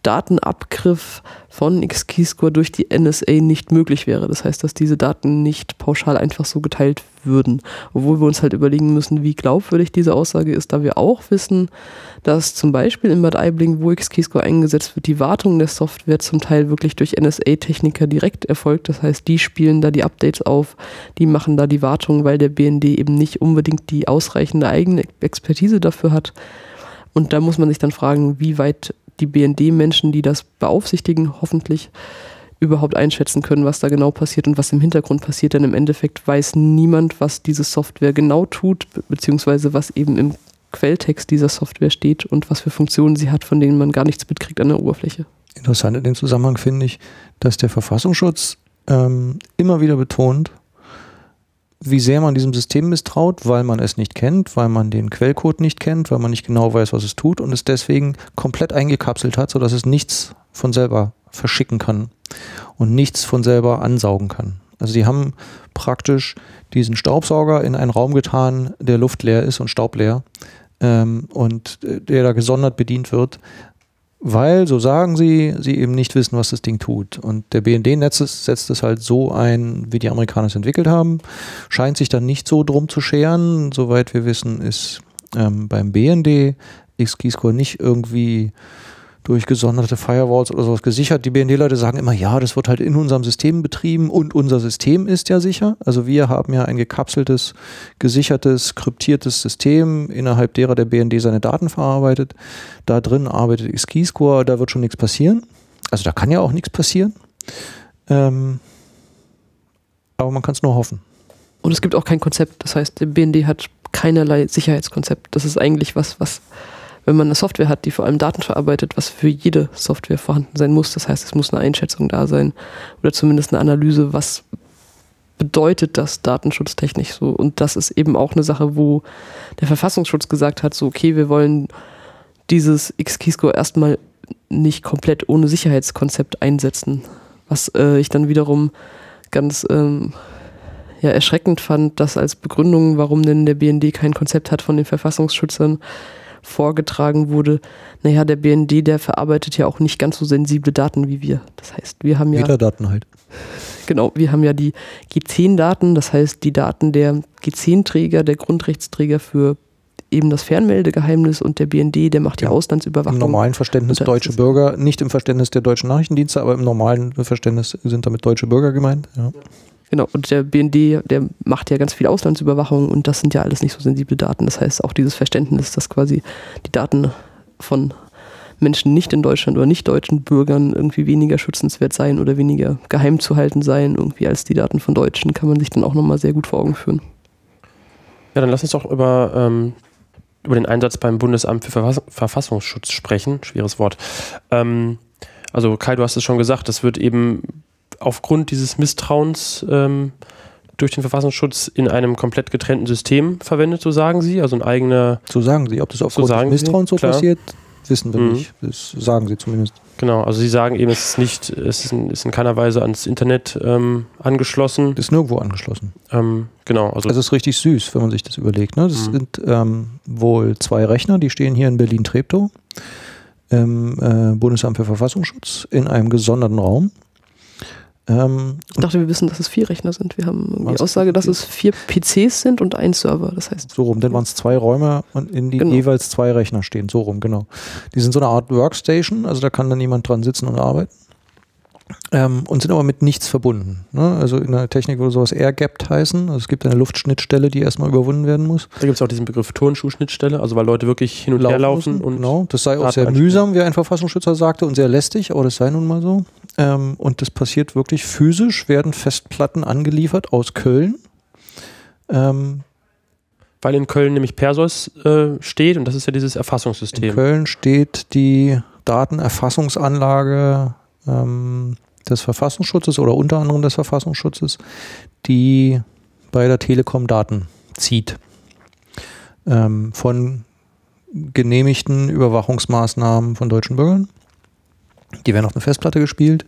[0.02, 4.26] Datenabgriff von X-Keyscore durch die NSA nicht möglich wäre.
[4.26, 7.60] Das heißt, dass diese Daten nicht pauschal einfach so geteilt würden.
[7.92, 11.68] Obwohl wir uns halt überlegen müssen, wie glaubwürdig diese Aussage ist, da wir auch wissen,
[12.22, 16.40] dass zum Beispiel in Bad Aibling, wo X-Keyscore eingesetzt wird, die Wartung der Software zum
[16.40, 18.88] Teil wirklich durch NSA-Techniker direkt erfolgt.
[18.88, 20.74] Das heißt, die spielen da die Updates auf,
[21.18, 25.80] die machen da die Wartung, weil der BND eben nicht unbedingt die ausreichende eigene Expertise
[25.80, 26.32] dafür hat.
[27.12, 31.90] Und da muss man sich dann fragen, wie weit die BND-Menschen, die das beaufsichtigen, hoffentlich
[32.60, 35.54] überhaupt einschätzen können, was da genau passiert und was im Hintergrund passiert.
[35.54, 40.34] Denn im Endeffekt weiß niemand, was diese Software genau tut, beziehungsweise was eben im
[40.70, 44.28] Quelltext dieser Software steht und was für Funktionen sie hat, von denen man gar nichts
[44.28, 45.26] mitkriegt an der Oberfläche.
[45.54, 46.98] Interessant in dem Zusammenhang finde ich,
[47.40, 48.56] dass der Verfassungsschutz
[48.88, 50.50] ähm, immer wieder betont,
[51.84, 55.60] wie sehr man diesem System misstraut, weil man es nicht kennt, weil man den Quellcode
[55.60, 59.36] nicht kennt, weil man nicht genau weiß, was es tut und es deswegen komplett eingekapselt
[59.36, 62.10] hat, sodass es nichts von selber verschicken kann
[62.76, 64.60] und nichts von selber ansaugen kann.
[64.78, 65.34] Also die haben
[65.74, 66.34] praktisch
[66.74, 70.22] diesen Staubsauger in einen Raum getan, der luftleer ist und staubleer
[70.80, 73.38] ähm, und äh, der da gesondert bedient wird,
[74.24, 77.18] weil, so sagen sie, sie eben nicht wissen, was das Ding tut.
[77.18, 81.18] Und der BND-Netz setzt es halt so ein, wie die Amerikaner es entwickelt haben,
[81.68, 83.72] scheint sich dann nicht so drum zu scheren.
[83.72, 85.00] Soweit wir wissen, ist
[85.36, 86.54] ähm, beim BND
[86.98, 88.52] X-Keyscore nicht irgendwie
[89.24, 91.24] durch gesonderte Firewalls oder sowas gesichert.
[91.24, 95.06] Die BND-Leute sagen immer, ja, das wird halt in unserem System betrieben und unser System
[95.06, 95.76] ist ja sicher.
[95.84, 97.54] Also wir haben ja ein gekapseltes,
[97.98, 102.34] gesichertes, kryptiertes System, innerhalb derer der BND seine Daten verarbeitet.
[102.84, 105.46] Da drin arbeitet X-Keyscore, da wird schon nichts passieren.
[105.90, 107.14] Also da kann ja auch nichts passieren.
[108.08, 108.58] Ähm,
[110.16, 111.00] aber man kann es nur hoffen.
[111.62, 112.64] Und es gibt auch kein Konzept.
[112.64, 115.28] Das heißt, der BND hat keinerlei Sicherheitskonzept.
[115.30, 116.40] Das ist eigentlich was, was
[117.04, 120.56] wenn man eine Software hat, die vor allem Daten verarbeitet, was für jede Software vorhanden
[120.56, 120.94] sein muss.
[120.94, 122.52] Das heißt, es muss eine Einschätzung da sein
[123.02, 124.44] oder zumindest eine Analyse, was
[125.38, 127.30] bedeutet das datenschutztechnisch so.
[127.30, 129.02] Und das ist eben auch eine Sache, wo
[129.60, 131.68] der Verfassungsschutz gesagt hat, so, okay, wir wollen
[132.50, 133.98] dieses X-Keyscore erstmal
[134.48, 137.02] nicht komplett ohne Sicherheitskonzept einsetzen.
[137.48, 138.70] Was äh, ich dann wiederum
[139.32, 140.12] ganz ähm,
[141.00, 144.86] ja, erschreckend fand, dass als Begründung, warum denn der BND kein Konzept hat von den
[144.86, 145.80] Verfassungsschützern,
[146.42, 147.60] vorgetragen wurde,
[148.02, 151.40] naja, der BND, der verarbeitet ja auch nicht ganz so sensible Daten wie wir.
[151.56, 152.40] Das heißt, wir haben ja.
[152.40, 153.06] Metadaten halt.
[153.86, 154.74] Genau, wir haben ja die
[155.12, 159.56] G10-Daten, das heißt die Daten der G10-Träger, der Grundrechtsträger für
[160.12, 162.50] eben das Fernmeldegeheimnis und der BND, der macht die Ja.
[162.50, 163.16] Auslandsüberwachung.
[163.16, 167.76] Im normalen Verständnis deutsche Bürger, nicht im Verständnis der deutschen Nachrichtendienste, aber im normalen Verständnis
[167.82, 169.08] sind damit deutsche Bürger gemeint.
[169.16, 169.32] Ja.
[169.92, 173.60] Genau, und der BND, der macht ja ganz viel Auslandsüberwachung und das sind ja alles
[173.60, 174.46] nicht so sensible Daten.
[174.46, 176.22] Das heißt, auch dieses Verständnis, dass quasi
[176.64, 177.10] die Daten
[177.60, 177.92] von
[178.58, 183.20] Menschen nicht in Deutschland oder nicht deutschen Bürgern irgendwie weniger schützenswert seien oder weniger geheim
[183.20, 186.16] zu halten seien, irgendwie als die Daten von Deutschen, kann man sich dann auch nochmal
[186.16, 187.02] sehr gut vor Augen führen.
[188.34, 189.74] Ja, dann lass uns doch über, ähm,
[190.42, 193.40] über den Einsatz beim Bundesamt für Verfass Verfassungsschutz sprechen.
[193.42, 193.98] Schweres Wort.
[194.50, 194.96] Ähm,
[195.52, 197.42] also Kai, du hast es schon gesagt, das wird eben
[198.02, 200.12] aufgrund dieses Misstrauens ähm,
[200.76, 204.40] durch den Verfassungsschutz in einem komplett getrennten System verwendet, so sagen sie.
[204.40, 205.80] Also ein eigener, So sagen sie.
[205.80, 207.12] Ob das aufgrund sagen des sie, Misstrauens so klar.
[207.12, 207.38] passiert,
[207.88, 208.32] wissen wir Mhm.
[208.32, 208.54] nicht.
[208.62, 209.74] Das sagen sie zumindest.
[209.98, 212.82] genau, also sie sagen eben, es ist nicht, es ist in, ist in keiner Weise
[212.82, 214.94] ans Internet ähm, angeschlossen.
[214.96, 215.92] Ist nirgendwo angeschlossen.
[216.10, 218.76] Ähm, genau, also Das ist richtig süß, wenn man sich das überlegt.
[218.76, 218.88] Ne?
[218.88, 219.12] Das Mhm.
[219.12, 222.50] sind ähm, wohl zwei Rechner, die stehen hier in Berlin-Treptow
[223.50, 226.90] im äh, Bundesamt für Verfassungsschutz in einem gesonderten Raum.
[228.08, 230.18] Ähm, Ich dachte, wir wissen, dass es vier Rechner sind.
[230.18, 230.80] Wir haben die?
[230.80, 233.30] Aussage, dass es vier PCs sind und ein Server.
[233.34, 235.72] Das heißt, so rum, dann waren es zwei Räume und in die Genau.
[235.72, 236.88] jeweils zwei Rechner stehen.
[236.88, 237.46] So rum, genau.
[237.94, 240.90] Die sind so eine Art Workstation, also da kann dann jemand dran sitzen und arbeiten.
[242.10, 243.84] Ähm, und sind aber mit nichts verbunden.
[243.92, 244.16] Ne?
[244.16, 246.28] Also in der Technik würde sowas air-gapped heißen.
[246.28, 248.68] Also es gibt eine Luftschnittstelle, die erstmal überwunden werden muss.
[248.80, 252.00] da gibt es auch diesen Begriff Turnschuhschnittstelle, also weil Leute wirklich hin und her laufen
[252.00, 252.46] und genau.
[252.48, 255.70] Das sei auch sehr mühsam, wie ein Verfassungsschützer sagte, und sehr lästig, aber das sei
[255.70, 256.24] nun mal so.
[256.58, 260.96] Ähm, und das passiert wirklich physisch, werden Festplatten angeliefert aus Köln.
[262.08, 262.60] Ähm,
[263.62, 267.14] weil in Köln nämlich Perseus äh, steht und das ist ja dieses in Erfassungssystem.
[267.14, 270.74] Köln steht die Datenerfassungsanlage
[271.06, 271.76] ähm,
[272.08, 274.58] des Verfassungsschutzes oder unter anderem des Verfassungsschutzes,
[275.26, 275.80] die
[276.32, 278.18] bei der Telekom Daten zieht.
[279.46, 280.44] Ähm, von
[281.14, 284.08] genehmigten Überwachungsmaßnahmen von deutschen Bürgern.
[285.26, 286.46] Die werden auf eine Festplatte gespielt,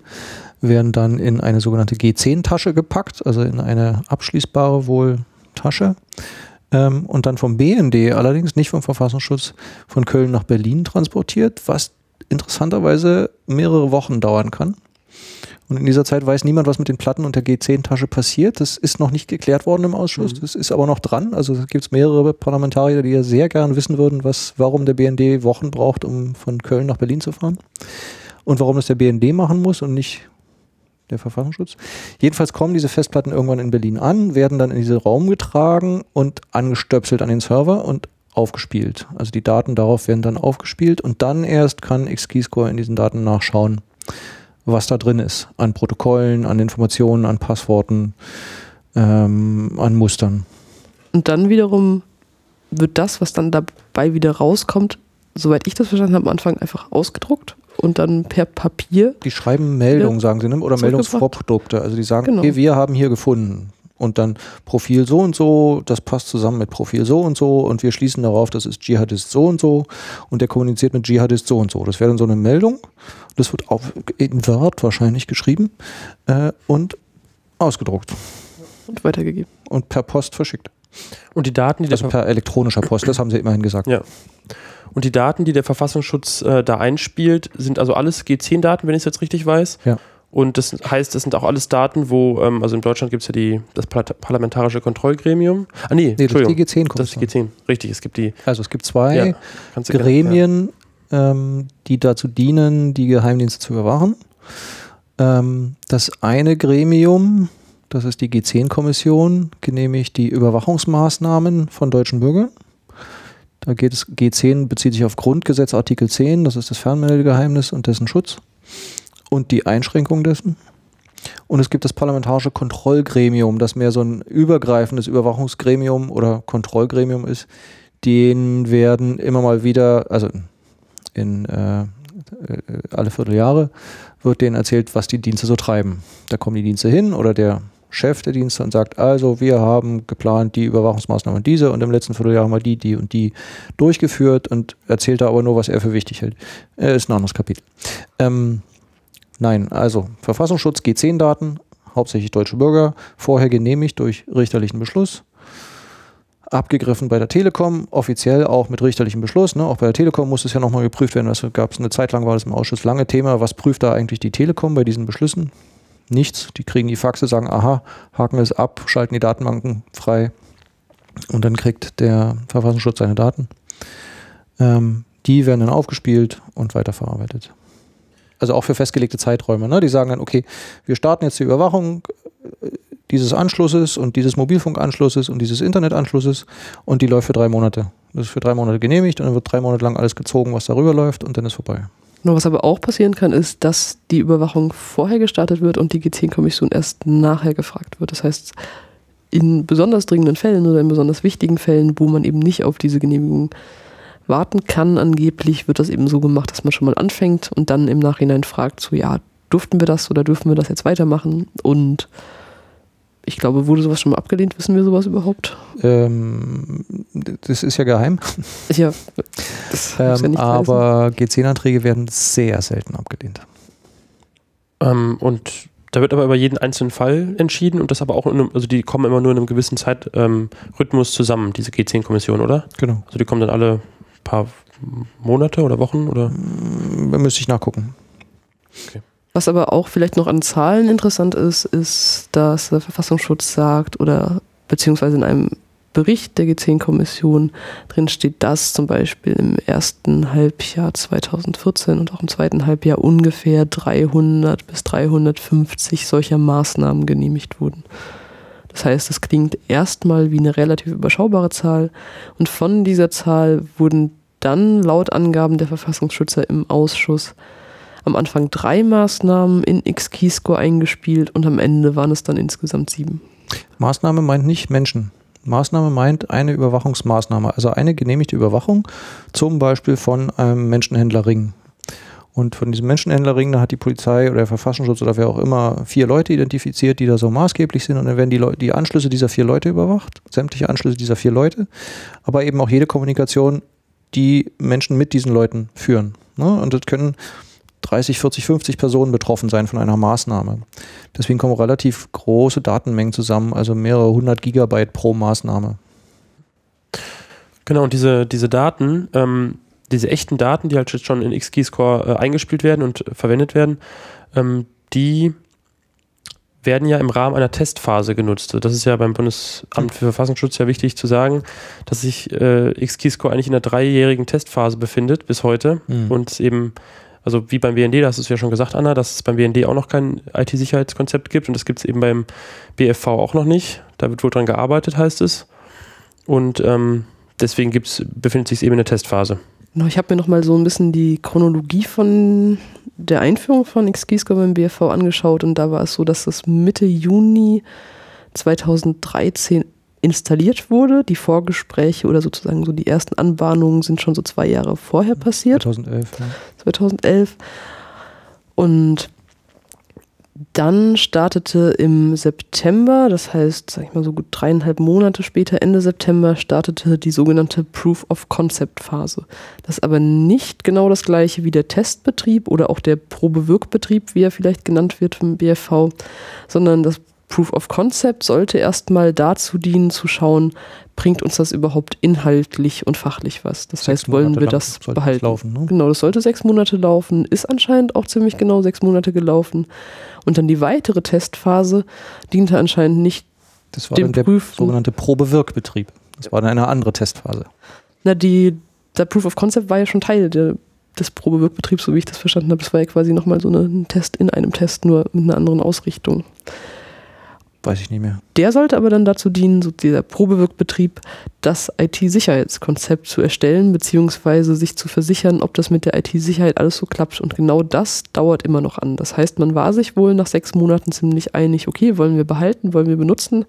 [0.61, 5.19] werden dann in eine sogenannte G10-Tasche gepackt, also in eine abschließbare wohl
[5.55, 5.97] Tasche.
[6.73, 9.55] Ähm, und dann vom BND, allerdings nicht vom Verfassungsschutz,
[9.87, 11.93] von Köln nach Berlin transportiert, was
[12.29, 14.77] interessanterweise mehrere Wochen dauern kann.
[15.69, 18.61] Und in dieser Zeit weiß niemand, was mit den Platten und der G10-Tasche passiert.
[18.61, 20.35] Das ist noch nicht geklärt worden im Ausschuss.
[20.35, 20.41] Mhm.
[20.41, 21.33] Das ist aber noch dran.
[21.33, 25.43] Also es gibt mehrere Parlamentarier, die ja sehr gern wissen würden, was, warum der BND
[25.43, 27.59] Wochen braucht, um von Köln nach Berlin zu fahren.
[28.45, 30.29] Und warum das der BND machen muss und nicht
[31.11, 31.77] der Verfassungsschutz.
[32.21, 36.41] Jedenfalls kommen diese Festplatten irgendwann in Berlin an, werden dann in diesen Raum getragen und
[36.51, 39.07] angestöpselt an den Server und aufgespielt.
[39.15, 43.23] Also die Daten darauf werden dann aufgespielt und dann erst kann XKeyscore in diesen Daten
[43.23, 43.81] nachschauen,
[44.65, 45.49] was da drin ist.
[45.57, 48.15] An Protokollen, an Informationen, an Passworten,
[48.97, 50.47] ähm, an Mustern.
[51.13, 52.03] Und dann wiederum
[52.71, 54.99] wird das, was dann dabei wieder rauskommt,
[55.37, 59.15] soweit ich das verstanden habe, am Anfang einfach ausgedruckt und dann per Papier.
[59.25, 60.59] Die schreiben Meldungen, sagen sie, ne?
[60.59, 60.77] oder.
[60.79, 61.81] Meldungsvorprodukte.
[61.81, 62.41] Also die sagen, Genau.
[62.41, 63.71] okay, wir haben hier gefunden.
[63.97, 67.85] Und dann Profil so und so, das passt zusammen mit Profil so und so und
[67.85, 69.85] wir schließen darauf, das ist Dschihadist so und so
[70.31, 71.85] und der kommuniziert mit Dschihadist so und so.
[71.85, 72.81] Das wäre dann so eine Meldung.
[73.37, 75.71] Das wird auf, in Word wahrscheinlich geschrieben
[76.27, 76.99] äh, und
[77.59, 78.13] ausgedruckt
[78.89, 79.49] Und weitergegeben.
[79.71, 80.71] und per Post verschickt.
[81.35, 83.87] Und die Daten, die Also per elektronischer Post, das haben sie immerhin gesagt.
[83.87, 84.03] Ja.
[84.95, 89.01] Und die Daten, die der Verfassungsschutz äh, da einspielt, sind also alles G10-Daten, wenn ich
[89.01, 89.79] es jetzt richtig weiß.
[89.85, 89.99] Ja.
[90.31, 93.29] Und das heißt, das sind auch alles Daten, wo, ähm, also in Deutschland gibt es
[93.29, 95.67] ja die, das Par- Parlamentarische Kontrollgremium.
[95.89, 96.65] Ah, nee, Nee, das ist die Entschuldigung.
[96.87, 97.47] G10 Das ist die G10.
[97.69, 99.33] Richtig, es gibt die Also es gibt zwei Ja, du
[99.83, 100.71] gerne- Gremien,
[101.13, 104.17] ähm, die dazu dienen, die Geheimdienste zu überwachen.
[105.19, 107.49] Ähm, das eine Gremium,
[107.89, 112.49] das ist die G10-Kommission, genehmigt die Überwachungsmaßnahmen von deutschen Bürgern.
[113.65, 117.87] Da geht es, G10 bezieht sich auf Grundgesetz Artikel 10, das ist das Fernmeldegeheimnis und
[117.87, 118.37] dessen Schutz
[119.31, 120.57] und die Einschränkung dessen.
[121.47, 127.47] Und es gibt das Parlamentarische Kontrollgremium, das mehr so ein übergreifendes Überwachungsgremium oder Kontrollgremium ist.
[128.05, 130.29] Den werden immer mal wieder, also
[131.15, 131.87] in äh, äh,
[132.91, 133.71] alle Vierteljahre,
[134.23, 136.03] wird denen erzählt, was die Dienste so treiben.
[136.29, 137.63] Da kommen die Dienste hin oder der
[137.95, 142.15] Chef der Dienste und sagt, also wir haben geplant die Überwachungsmaßnahmen diese und im letzten
[142.15, 143.33] Vierteljahr haben wir die, die und die
[143.77, 146.37] durchgeführt und erzählt da aber nur, was er für wichtig hält.
[146.77, 147.63] Äh, ist ein anderes Kapitel.
[148.19, 148.63] Ähm,
[149.39, 151.61] nein, also Verfassungsschutz, G10-Daten,
[151.95, 155.23] hauptsächlich deutsche Bürger, vorher genehmigt durch richterlichen Beschluss,
[156.51, 159.55] abgegriffen bei der Telekom, offiziell auch mit richterlichem Beschluss.
[159.55, 159.65] Ne?
[159.65, 161.27] Auch bei der Telekom muss es ja nochmal geprüft werden.
[161.27, 163.41] Das gab es eine Zeit lang, war das im Ausschuss lange Thema.
[163.41, 165.51] Was prüft da eigentlich die Telekom bei diesen Beschlüssen?
[166.09, 166.49] Nichts.
[166.57, 167.83] Die kriegen die Faxe, sagen, aha,
[168.13, 170.33] haken es ab, schalten die Datenbanken frei.
[171.31, 173.49] Und dann kriegt der Verfassungsschutz seine Daten.
[174.59, 177.53] Ähm, die werden dann aufgespielt und weiterverarbeitet.
[178.39, 179.69] Also auch für festgelegte Zeiträume.
[179.69, 179.81] Ne?
[179.81, 180.45] Die sagen dann, okay,
[180.85, 182.03] wir starten jetzt die Überwachung
[182.63, 182.71] äh,
[183.11, 186.47] dieses Anschlusses und dieses Mobilfunkanschlusses und dieses Internetanschlusses
[186.85, 187.93] und die läuft für drei Monate.
[188.13, 190.67] Das ist für drei Monate genehmigt und dann wird drei Monate lang alles gezogen, was
[190.67, 191.85] darüber läuft und dann ist vorbei.
[192.25, 196.01] Nur was aber auch passieren kann, ist, dass die Überwachung vorher gestartet wird und die
[196.01, 198.11] G10-Kommission erst nachher gefragt wird.
[198.13, 198.55] Das heißt,
[199.31, 202.99] in besonders dringenden Fällen oder in besonders wichtigen Fällen, wo man eben nicht auf diese
[202.99, 203.51] Genehmigung
[204.27, 207.89] warten kann, angeblich wird das eben so gemacht, dass man schon mal anfängt und dann
[207.89, 209.19] im Nachhinein fragt, so ja,
[209.51, 211.49] durften wir das oder dürfen wir das jetzt weitermachen?
[211.63, 212.09] Und
[213.27, 214.59] ich glaube, wurde sowas schon mal abgelehnt?
[214.59, 215.57] Wissen wir sowas überhaupt?
[215.83, 216.85] Ähm,
[217.43, 218.19] das ist ja geheim.
[218.71, 218.93] Ja,
[219.71, 223.41] das muss ja Ähm, nicht aber G10-Anträge werden sehr selten abgelehnt.
[224.81, 228.33] Ähm, und da wird aber über jeden einzelnen Fall entschieden und das aber auch in
[228.33, 232.41] einem, also die kommen immer nur in einem gewissen Zeitrhythmus ähm, Rhythmus zusammen, diese G10-Kommission,
[232.41, 232.65] oder?
[232.79, 233.03] Genau.
[233.07, 233.81] Also die kommen dann alle
[234.25, 234.49] paar
[235.23, 236.31] Monate oder Wochen oder?
[236.31, 237.95] Da müsste ich nachgucken.
[239.37, 244.41] Was aber auch vielleicht noch an Zahlen interessant ist, ist, dass der Verfassungsschutz sagt oder
[244.69, 245.51] beziehungsweise in einem
[245.93, 247.51] Bericht der G10-Kommission
[247.89, 253.65] drin steht, dass zum Beispiel im ersten Halbjahr 2014 und auch im zweiten Halbjahr ungefähr
[253.65, 257.83] 300 bis 350 solcher Maßnahmen genehmigt wurden.
[258.69, 261.91] Das heißt, es klingt erstmal wie eine relativ überschaubare Zahl
[262.39, 267.35] und von dieser Zahl wurden dann laut Angaben der Verfassungsschützer im Ausschuss
[268.05, 273.21] am Anfang drei Maßnahmen in X-Keyscore eingespielt und am Ende waren es dann insgesamt sieben.
[273.79, 275.11] Maßnahme meint nicht Menschen.
[275.45, 278.89] Maßnahme meint eine Überwachungsmaßnahme, also eine genehmigte Überwachung,
[279.33, 281.53] zum Beispiel von einem Menschenhändlerring.
[282.33, 285.85] Und von diesem Menschenhändlerring, da hat die Polizei oder der Verfassungsschutz oder wer auch immer
[285.85, 287.97] vier Leute identifiziert, die da so maßgeblich sind.
[287.97, 291.31] Und dann werden die, Leu die Anschlüsse dieser vier Leute überwacht, sämtliche Anschlüsse dieser vier
[291.31, 291.69] Leute,
[292.25, 293.63] aber eben auch jede Kommunikation,
[294.17, 296.15] die Menschen mit diesen Leuten führen.
[296.37, 296.61] Ne?
[296.61, 297.15] Und das können
[297.85, 300.59] 30, 40, 50 Personen betroffen sein von einer Maßnahme.
[301.17, 305.77] Deswegen kommen relativ große Datenmengen zusammen, also mehrere hundert Gigabyte pro Maßnahme.
[307.65, 309.59] Genau, und diese, diese Daten, ähm,
[309.91, 313.55] diese echten Daten, die halt jetzt schon in XKeyscore äh, eingespielt werden und äh, verwendet
[313.55, 313.79] werden,
[314.35, 315.35] ähm, die
[316.63, 318.57] werden ja im Rahmen einer Testphase genutzt.
[318.59, 321.43] Das ist ja beim Bundesamt für Verfassungsschutz ja wichtig zu sagen,
[321.85, 326.11] dass sich äh, XKeyscore eigentlich in einer dreijährigen Testphase befindet bis heute Mhm.
[326.11, 326.73] und eben,
[327.25, 329.65] also wie beim BND, da hast du ja schon gesagt, Anna, dass es beim BND
[329.65, 332.27] auch noch kein IT-Sicherheitskonzept gibt und das gibt es eben beim
[332.77, 333.83] BFV auch noch nicht.
[333.97, 335.47] Da wird wohl dran gearbeitet, heißt es.
[336.27, 337.05] Und ähm,
[337.41, 339.39] deswegen gibt's, befindet sich es eben in der Testphase.
[339.89, 342.59] Ich habe mir nochmal so ein bisschen die Chronologie von
[342.97, 346.87] der Einführung von XKeyscore beim BFV angeschaut und da war es so, dass das Mitte
[346.87, 347.65] Juni
[348.35, 349.65] 2013
[350.05, 351.03] installiert wurde.
[351.03, 355.63] Die Vorgespräche oder sozusagen so die ersten Anbahnungen sind schon so zwei Jahre vorher passiert.
[355.63, 356.19] 2011.
[356.19, 356.27] Ja.
[356.59, 357.37] 2011.
[358.55, 359.09] Und
[360.53, 365.81] dann startete im September, das heißt, sag ich mal so gut dreieinhalb Monate später, Ende
[365.81, 369.27] September, startete die sogenannte Proof of Concept Phase.
[369.63, 374.23] Das ist aber nicht genau das gleiche wie der Testbetrieb oder auch der Probewirkbetrieb, wie
[374.23, 375.91] er vielleicht genannt wird vom BFV,
[376.49, 380.53] sondern das Proof of Concept sollte erstmal dazu dienen, zu schauen,
[380.95, 383.67] bringt uns das überhaupt inhaltlich und fachlich was.
[383.67, 385.25] Das Sechs heißt, wollen Monate wir das behalten?
[385.27, 385.67] Laufen, ne?
[385.67, 389.67] Genau, das sollte sechs Monate laufen, ist anscheinend auch ziemlich genau sechs Monate gelaufen.
[390.25, 391.85] Und dann die weitere Testphase
[392.33, 393.27] diente anscheinend nicht,
[393.73, 395.89] Das war Dem dann der Prüfen- sogenannte Probewirkbetrieb.
[396.17, 397.45] Das war dann eine andere Testphase.
[398.05, 398.57] na, die,
[398.97, 400.55] der Proof of Concept war ja schon Teil der,
[400.97, 402.63] des Probewirkbetriebs, so wie ich das verstanden habe.
[402.63, 405.37] Das war ja quasi nochmal so eine, ein Test in einem Test, nur mit einer
[405.37, 406.23] anderen Ausrichtung.
[407.65, 408.21] Weiß ich nicht mehr.
[408.37, 411.01] Der sollte aber dann dazu dienen, so dieser Probewirkbetrieb,
[411.41, 416.85] das IT-Sicherheitskonzept zu erstellen, beziehungsweise sich zu versichern, ob das mit der IT-Sicherheit alles so
[416.85, 417.23] klappt.
[417.23, 418.97] Und genau das dauert immer noch an.
[418.97, 422.75] Das heißt, man war sich wohl nach sechs Monaten ziemlich einig, okay, wollen wir behalten,
[422.75, 423.47] wollen wir benutzen,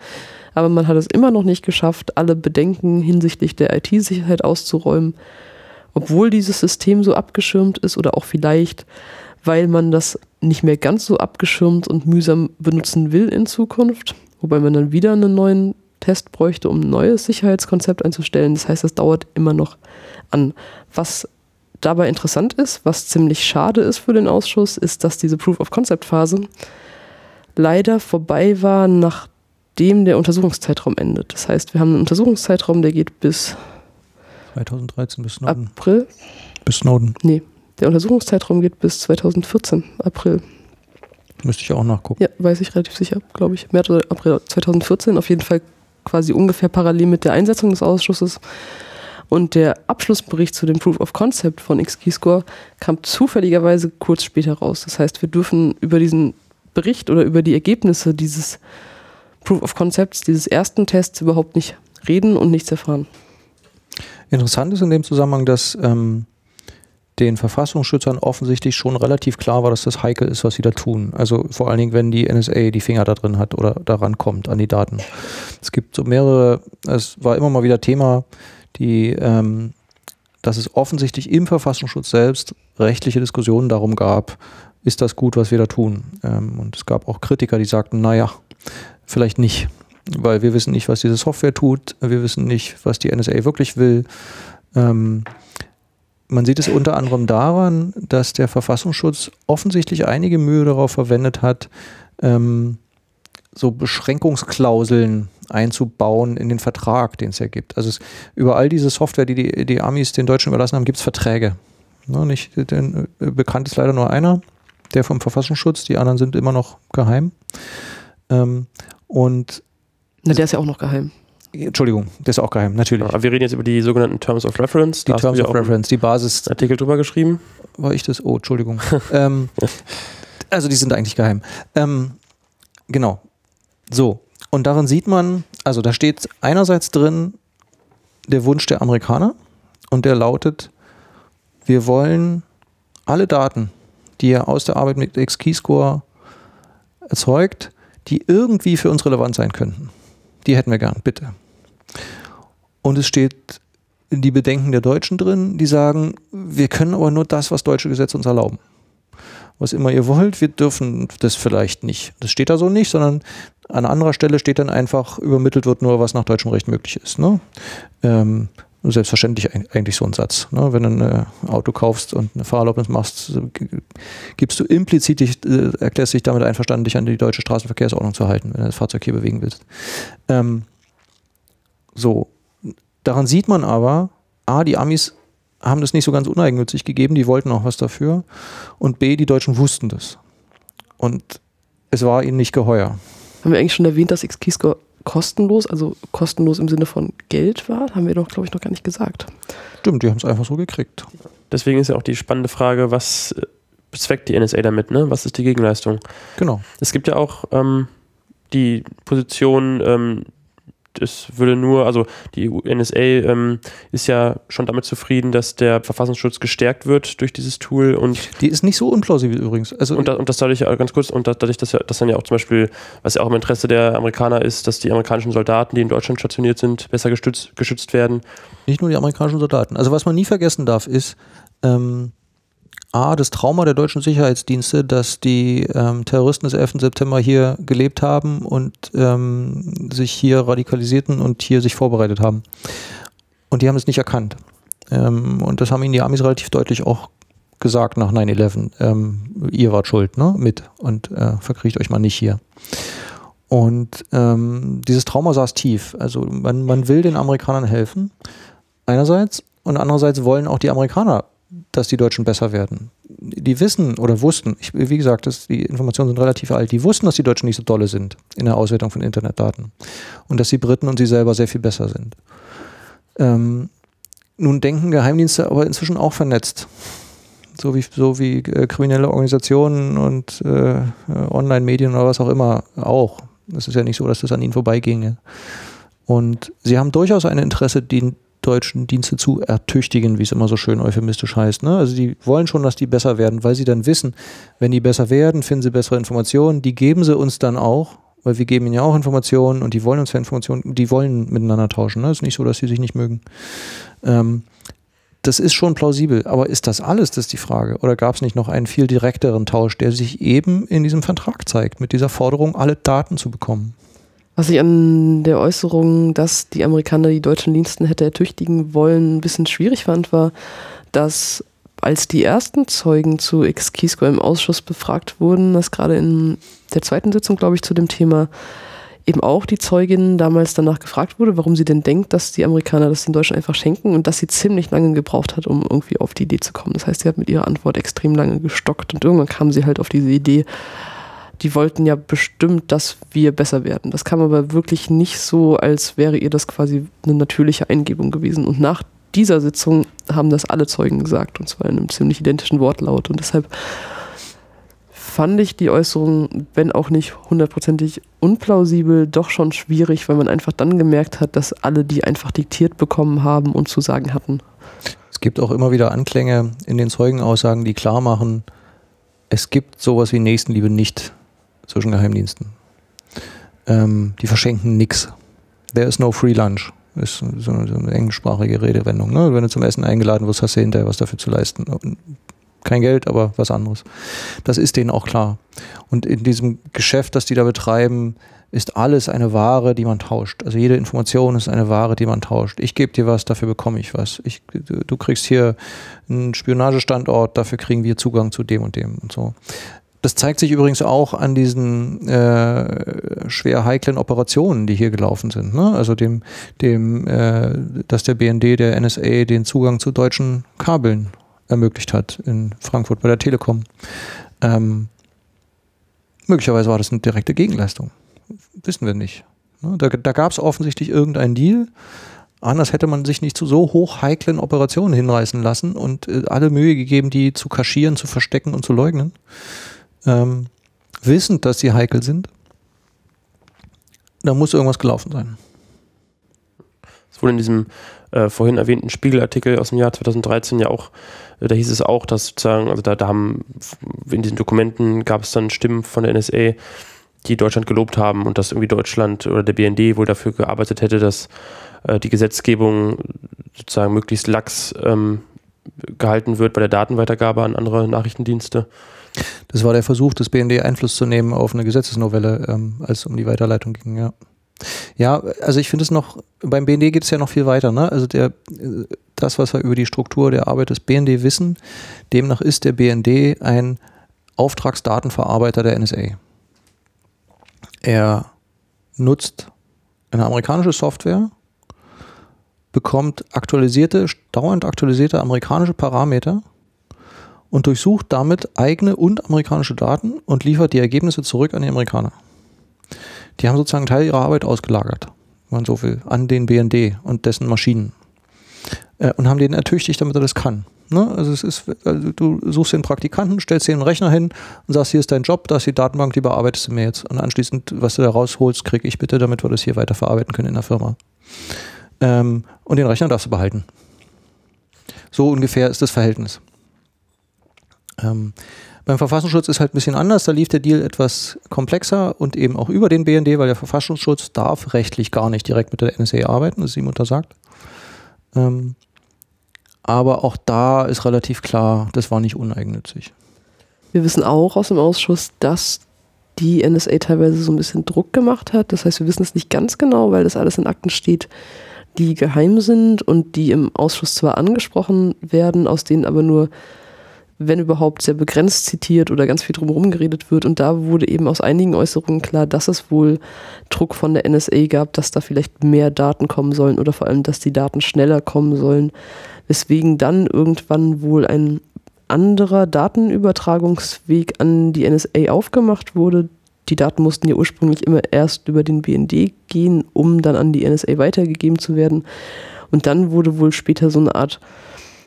[0.54, 5.16] aber man hat es immer noch nicht geschafft, alle Bedenken hinsichtlich der IT-Sicherheit auszuräumen,
[5.94, 8.86] obwohl dieses System so abgeschirmt ist oder auch vielleicht,
[9.46, 14.60] weil man das nicht mehr ganz so abgeschirmt und mühsam benutzen will in Zukunft, wobei
[14.60, 18.54] man dann wieder einen neuen Test bräuchte, um ein neues Sicherheitskonzept einzustellen.
[18.54, 19.78] Das heißt, das dauert immer noch
[20.30, 20.54] an.
[20.94, 21.28] Was
[21.82, 25.72] dabei interessant ist, was ziemlich schade ist für den Ausschuss, ist, dass diese Proof of
[25.72, 26.42] Concept Phase
[27.56, 31.34] leider vorbei war, nachdem der Untersuchungszeitraum endet.
[31.34, 33.56] Das heißt, wir haben einen Untersuchungszeitraum, der geht bis
[34.54, 35.70] 2013 bis Snowden.
[35.76, 36.08] April.
[36.64, 37.14] Bis Snowden.
[37.24, 37.42] Nee,
[37.80, 40.42] der Untersuchungszeitraum geht bis 2014, April.
[41.44, 42.24] Müsste ich auch nachgucken.
[42.24, 43.72] Ja, weiß ich relativ sicher, glaube ich.
[43.72, 45.18] März oder April 2014.
[45.18, 45.62] Auf jeden Fall
[46.06, 48.40] quasi ungefähr parallel mit der Einsetzung des Ausschusses.
[49.28, 52.44] Und der Abschlussbericht zu dem Proof of Concept von XKeyscore
[52.80, 54.84] kam zufälligerweise kurz später raus.
[54.86, 56.36] Das heißt, wir dürfen über diesen
[56.74, 58.60] Bericht oder über die Ergebnisse dieses
[59.44, 61.76] Proof of Concepts, dieses ersten Tests überhaupt nicht
[62.08, 63.08] reden und nichts erfahren.
[64.30, 66.26] Interessant ist in dem Zusammenhang, dass ähm,
[67.20, 71.14] den Verfassungsschützern offensichtlich schon relativ klar war, dass das heikel ist, was sie da tun.
[71.16, 74.50] Also vor allen Dingen, wenn die NSA die Finger da drin hat oder daran kommt,
[74.50, 75.00] an die Daten.
[75.62, 78.26] Es gibt so mehrere, es war immer mal wieder Thema,
[78.76, 79.74] die, ähm,
[80.42, 84.38] dass es offensichtlich im Verfassungsschutz selbst rechtliche Diskussionen darum gab,
[84.84, 86.04] ist das gut, was wir da tun.
[86.22, 88.30] Ähm, und es gab auch Kritiker, die sagten, naja,
[89.06, 89.70] vielleicht nicht,
[90.18, 93.78] weil wir wissen nicht, was diese Software tut, wir wissen nicht, was die NSA wirklich
[93.78, 94.04] will.
[94.76, 95.24] Ähm,
[96.28, 101.70] man sieht es unter anderem daran, dass der Verfassungsschutz offensichtlich einige Mühe darauf verwendet hat,
[102.22, 102.78] ähm,
[103.54, 107.78] so Beschränkungsklauseln einzubauen in den Vertrag, den es ja gibt.
[107.78, 108.00] Also es,
[108.36, 111.56] über all diese Software, die, die die Amis den Deutschen überlassen haben, gibt es Verträge.
[112.08, 114.42] Ne, nicht, denn, äh, bekannt ist leider nur einer,
[114.94, 117.32] der vom Verfassungsschutz, die anderen sind immer noch geheim.
[118.30, 118.68] Ähm,
[119.08, 119.64] und
[120.24, 121.12] Na, der ist ja auch noch geheim.
[121.60, 123.06] Entschuldigung, der ist auch geheim, natürlich.
[123.06, 125.04] Aber wir reden jetzt über die sogenannten Terms of Reference.
[125.04, 127.40] die Da Terms of Reference, die Basis, Artikel drüber geschrieben.
[127.78, 128.24] war ich das?
[128.24, 128.80] Oh, Entschuldigung.
[129.12, 129.50] ähm,
[130.50, 131.42] also die sind eigentlich geheim.
[131.76, 132.12] Ähm,
[132.88, 133.22] genau.
[133.92, 134.22] So.
[134.50, 137.34] Und darin sieht man, also da steht einerseits drin
[138.28, 139.36] der Wunsch der Amerikaner
[139.90, 140.72] und der lautet,
[141.66, 142.44] wir wollen
[143.06, 143.72] alle Daten,
[144.22, 146.04] die ihr aus der Arbeit mit X-Keyscore
[147.10, 147.72] erzeugt,
[148.08, 149.90] die irgendwie für uns relevant sein könnten.
[150.48, 151.34] Die hätten wir gern, bitte.
[152.82, 153.62] Und es steht
[154.12, 158.18] die Bedenken der Deutschen drin, die sagen, wir können aber nur das, was deutsche Gesetze
[158.18, 158.60] uns erlauben.
[159.58, 162.14] Was immer ihr wollt, wir dürfen das vielleicht nicht.
[162.20, 163.22] Das steht da so nicht, sondern
[163.70, 167.18] an anderer Stelle steht dann einfach, übermittelt wird nur, was nach deutschem Recht möglich ist.
[167.20, 167.40] Ne?
[168.04, 168.50] Ähm,
[168.84, 170.50] selbstverständlich eig- eigentlich so ein Satz.
[170.52, 170.74] Ne?
[170.74, 173.40] Wenn du ein äh, Auto kaufst und eine Fahrerlaubnis machst,
[174.38, 178.28] gibst du implizit, dich, äh, erklärst dich damit einverstanden, dich an die deutsche Straßenverkehrsordnung zu
[178.28, 179.66] halten, wenn du das Fahrzeug hier bewegen willst.
[180.28, 180.64] Ähm,
[181.96, 182.28] so,
[183.04, 184.10] daran sieht man aber,
[184.46, 185.16] A, die Amis
[185.62, 188.24] haben das nicht so ganz uneigennützig gegeben, die wollten auch was dafür.
[188.78, 190.18] Und B, die Deutschen wussten das.
[190.98, 191.42] Und
[191.90, 192.98] es war ihnen nicht geheuer.
[193.44, 197.94] Haben wir eigentlich schon erwähnt, dass X-Keyscore kostenlos, also kostenlos im Sinne von Geld war?
[197.96, 199.28] Haben wir doch, glaube ich, noch gar nicht gesagt.
[199.80, 201.06] Stimmt, die haben es einfach so gekriegt.
[201.52, 203.44] Deswegen ist ja auch die spannende Frage, was äh,
[203.92, 204.92] bezweckt die NSA damit?
[204.92, 205.10] Ne?
[205.10, 206.00] Was ist die Gegenleistung?
[206.38, 206.62] Genau.
[206.80, 207.88] Es gibt ja auch ähm,
[208.52, 210.24] die Position, ähm,
[211.02, 213.60] es würde nur, also die NSA ähm,
[213.92, 218.48] ist ja schon damit zufrieden, dass der Verfassungsschutz gestärkt wird durch dieses Tool und Die
[218.48, 219.74] ist nicht so unplausibel übrigens.
[219.74, 222.10] Also Und, da, und das dadurch, ganz kurz, und da- dadurch, dass, ja, dass dann
[222.10, 222.70] ja auch zum Beispiel,
[223.04, 226.20] was ja auch im Interesse der Amerikaner ist, dass die amerikanischen Soldaten, die in Deutschland
[226.20, 228.22] stationiert sind, besser gestützt, geschützt werden.
[228.68, 229.78] nicht nur die amerikanischen Soldaten.
[229.78, 231.16] Also was man nie vergessen darf, ist
[231.64, 232.12] ähm,
[232.96, 236.76] A, das Trauma der deutschen Sicherheitsdienste, dass die ähm, Terroristen des 11.
[236.80, 242.44] September hier gelebt haben und ähm, sich hier radikalisierten und hier sich vorbereitet haben.
[243.50, 244.38] Und die haben es nicht erkannt.
[244.92, 247.10] Ähm, und das haben ihnen die Amis relativ deutlich auch
[247.60, 248.72] gesagt nach 9-11.
[248.80, 250.34] Ähm, ihr wart schuld, ne?
[250.38, 250.64] Mit.
[250.78, 252.40] Und äh, verkriegt euch mal nicht hier.
[253.50, 255.98] Und ähm, dieses Trauma saß tief.
[256.00, 258.12] Also man, man will den Amerikanern helfen,
[258.86, 261.26] einerseits, und andererseits wollen auch die Amerikaner,
[261.72, 262.92] dass die Deutschen besser werden.
[263.08, 267.06] Die wissen oder wussten, ich, wie gesagt, das, die Informationen sind relativ alt, die wussten,
[267.06, 269.72] dass die Deutschen nicht so dolle sind in der Auswertung von Internetdaten
[270.28, 272.16] und dass die Briten und sie selber sehr viel besser sind.
[273.18, 273.70] Ähm,
[274.38, 276.68] nun denken Geheimdienste aber inzwischen auch vernetzt.
[277.60, 283.22] So wie, so wie äh, kriminelle Organisationen und äh, Online-Medien oder was auch immer auch.
[283.56, 285.18] Es ist ja nicht so, dass das an ihnen vorbeiginge.
[286.06, 288.14] Und sie haben durchaus ein Interesse, die
[288.46, 291.64] deutschen Dienste zu ertüchtigen, wie es immer so schön euphemistisch heißt.
[291.64, 291.78] Ne?
[291.78, 294.16] Also die wollen schon, dass die besser werden, weil sie dann wissen,
[294.60, 296.62] wenn die besser werden, finden sie bessere Informationen.
[296.62, 299.84] Die geben sie uns dann auch, weil wir geben ihnen ja auch Informationen und die
[299.84, 302.02] wollen uns ja Informationen, die wollen miteinander tauschen.
[302.02, 302.12] Ne?
[302.12, 303.22] Ist nicht so, dass sie sich nicht mögen.
[304.04, 304.44] Ähm,
[305.22, 307.80] das ist schon plausibel, aber ist das alles, das ist die Frage?
[307.80, 311.50] Oder gab es nicht noch einen viel direkteren Tausch, der sich eben in diesem Vertrag
[311.50, 313.74] zeigt, mit dieser Forderung, alle Daten zu bekommen?
[314.36, 319.22] Was ich an der Äußerung, dass die Amerikaner die deutschen Diensten hätte ertüchtigen wollen, ein
[319.22, 320.32] bisschen schwierig fand, war,
[320.92, 321.44] dass
[321.82, 326.38] als die ersten Zeugen zu X-Keyscore im Ausschuss befragt wurden, dass gerade in
[326.74, 328.28] der zweiten Sitzung, glaube ich, zu dem Thema
[329.06, 332.90] eben auch die Zeugin damals danach gefragt wurde, warum sie denn denkt, dass die Amerikaner
[332.90, 336.14] das den Deutschen einfach schenken und dass sie ziemlich lange gebraucht hat, um irgendwie auf
[336.14, 336.74] die Idee zu kommen.
[336.74, 339.80] Das heißt, sie hat mit ihrer Antwort extrem lange gestockt und irgendwann kam sie halt
[339.80, 340.46] auf diese Idee,
[341.42, 343.92] die wollten ja bestimmt, dass wir besser werden.
[343.92, 348.46] Das kam aber wirklich nicht so, als wäre ihr das quasi eine natürliche Eingebung gewesen.
[348.46, 348.84] Und nach
[349.16, 353.10] dieser Sitzung haben das alle Zeugen gesagt, und zwar in einem ziemlich identischen Wortlaut.
[353.10, 353.48] Und deshalb
[354.92, 360.52] fand ich die Äußerung, wenn auch nicht hundertprozentig unplausibel, doch schon schwierig, weil man einfach
[360.52, 364.40] dann gemerkt hat, dass alle die einfach diktiert bekommen haben und zu sagen hatten.
[365.10, 368.44] Es gibt auch immer wieder Anklänge in den Zeugenaussagen, die klar machen,
[369.30, 371.14] es gibt sowas wie Nächstenliebe nicht
[371.68, 372.48] zwischen Geheimdiensten.
[373.68, 375.10] Ähm, die verschenken nichts.
[375.74, 376.72] There is no free lunch.
[376.96, 379.12] Ist so eine, so eine englischsprachige Redewendung.
[379.12, 379.34] Ne?
[379.34, 381.66] Wenn du zum Essen eingeladen wirst, hast du hinterher was dafür zu leisten
[382.66, 383.86] kein Geld, aber was anderes.
[384.44, 385.38] Das ist denen auch klar.
[385.90, 388.16] Und in diesem Geschäft, das die da betreiben,
[388.52, 390.44] ist alles eine Ware, die man tauscht.
[390.44, 392.60] Also jede Information ist eine Ware, die man tauscht.
[392.60, 394.22] Ich gebe dir was, dafür bekomme ich was.
[394.26, 395.56] Ich, du kriegst hier
[396.10, 399.34] einen Spionagestandort, dafür kriegen wir Zugang zu dem und dem und so.
[400.06, 405.56] Das zeigt sich übrigens auch an diesen äh, schwer heiklen Operationen, die hier gelaufen sind.
[405.56, 405.74] Ne?
[405.74, 406.22] Also dem,
[406.62, 411.08] dem äh, dass der BND, der NSA, den Zugang zu deutschen Kabeln
[411.48, 413.64] ermöglicht hat in Frankfurt bei der Telekom.
[414.42, 414.90] Ähm,
[416.28, 417.90] möglicherweise war das eine direkte Gegenleistung.
[418.64, 419.24] Wissen wir nicht.
[419.62, 421.68] Ne, da, da gab es offensichtlich irgendeinen Deal.
[422.42, 426.76] Anders hätte man sich nicht zu so hochheiklen Operationen hinreißen lassen und äh, alle Mühe
[426.76, 429.12] gegeben, die zu kaschieren, zu verstecken und zu leugnen.
[430.06, 430.48] Ähm,
[431.02, 432.28] wissend, dass sie heikel sind.
[434.24, 435.38] Da muss irgendwas gelaufen sein.
[437.12, 437.68] Es wurde in diesem
[438.12, 440.92] äh, vorhin erwähnten Spiegelartikel aus dem Jahr 2013 ja auch,
[441.40, 443.46] äh, da hieß es auch, dass sozusagen, also da, da haben
[444.10, 446.54] in diesen Dokumenten gab es dann Stimmen von der NSA,
[447.28, 451.00] die Deutschland gelobt haben und dass irgendwie Deutschland oder der BND wohl dafür gearbeitet hätte,
[451.00, 451.30] dass
[451.88, 452.98] äh, die Gesetzgebung
[453.56, 455.22] sozusagen möglichst lax ähm,
[455.98, 458.68] gehalten wird bei der Datenweitergabe an andere Nachrichtendienste.
[459.48, 463.06] Das war der Versuch des BND Einfluss zu nehmen auf eine Gesetzesnovelle, ähm, als es
[463.06, 464.14] um die Weiterleitung ging, ja.
[464.96, 467.74] Ja, also ich finde es noch, beim BND geht es ja noch viel weiter.
[467.74, 467.92] Ne?
[467.92, 468.32] Also der,
[469.16, 471.58] das, was wir über die Struktur der Arbeit des BND wissen,
[472.14, 473.80] demnach ist der BND ein
[474.38, 476.18] Auftragsdatenverarbeiter der NSA.
[477.82, 478.32] Er
[478.96, 479.52] nutzt
[480.12, 481.30] eine amerikanische Software,
[482.76, 486.44] bekommt aktualisierte, dauernd aktualisierte amerikanische Parameter
[487.50, 492.12] und durchsucht damit eigene und amerikanische Daten und liefert die Ergebnisse zurück an die Amerikaner
[493.40, 495.08] die haben sozusagen Teil ihrer Arbeit ausgelagert,
[495.50, 497.94] wenn man so will, an den BND und dessen Maschinen.
[498.98, 500.66] Äh, und haben den ertüchtigt, damit er das kann.
[500.90, 501.14] Ne?
[501.16, 504.30] Also es ist, also du suchst den Praktikanten, stellst dir einen Rechner hin
[504.68, 507.10] und sagst, hier ist dein Job, da ist die Datenbank, die bearbeitest du mir jetzt.
[507.10, 510.34] Und anschließend, was du da rausholst, kriege ich bitte, damit wir das hier weiter verarbeiten
[510.34, 510.96] können in der Firma.
[512.06, 513.64] Ähm, und den Rechner darfst du behalten.
[515.10, 516.40] So ungefähr ist das Verhältnis.
[518.00, 518.34] Ähm,
[518.86, 520.26] beim Verfassungsschutz ist halt ein bisschen anders.
[520.26, 524.32] Da lief der Deal etwas komplexer und eben auch über den BND, weil der Verfassungsschutz
[524.34, 527.34] darf rechtlich gar nicht direkt mit der NSA arbeiten, das ist ihm untersagt.
[528.36, 528.76] Ähm,
[529.82, 533.14] aber auch da ist relativ klar, das war nicht uneigennützig.
[533.94, 535.80] Wir wissen auch aus dem Ausschuss, dass
[536.38, 538.72] die NSA teilweise so ein bisschen Druck gemacht hat.
[538.74, 541.30] Das heißt, wir wissen es nicht ganz genau, weil das alles in Akten steht,
[541.98, 546.50] die geheim sind und die im Ausschuss zwar angesprochen werden, aus denen aber nur
[547.38, 550.46] wenn überhaupt, sehr begrenzt zitiert oder ganz viel drumherum geredet wird.
[550.46, 553.20] Und da wurde eben aus einigen Äußerungen klar, dass es wohl
[553.70, 557.24] Druck von der NSA gab, dass da vielleicht mehr Daten kommen sollen oder vor allem,
[557.24, 558.92] dass die Daten schneller kommen sollen.
[559.48, 561.60] Weswegen dann irgendwann wohl ein
[562.08, 566.30] anderer Datenübertragungsweg an die NSA aufgemacht wurde.
[566.70, 570.68] Die Daten mussten ja ursprünglich immer erst über den BND gehen, um dann an die
[570.68, 572.06] NSA weitergegeben zu werden.
[572.72, 574.40] Und dann wurde wohl später so eine Art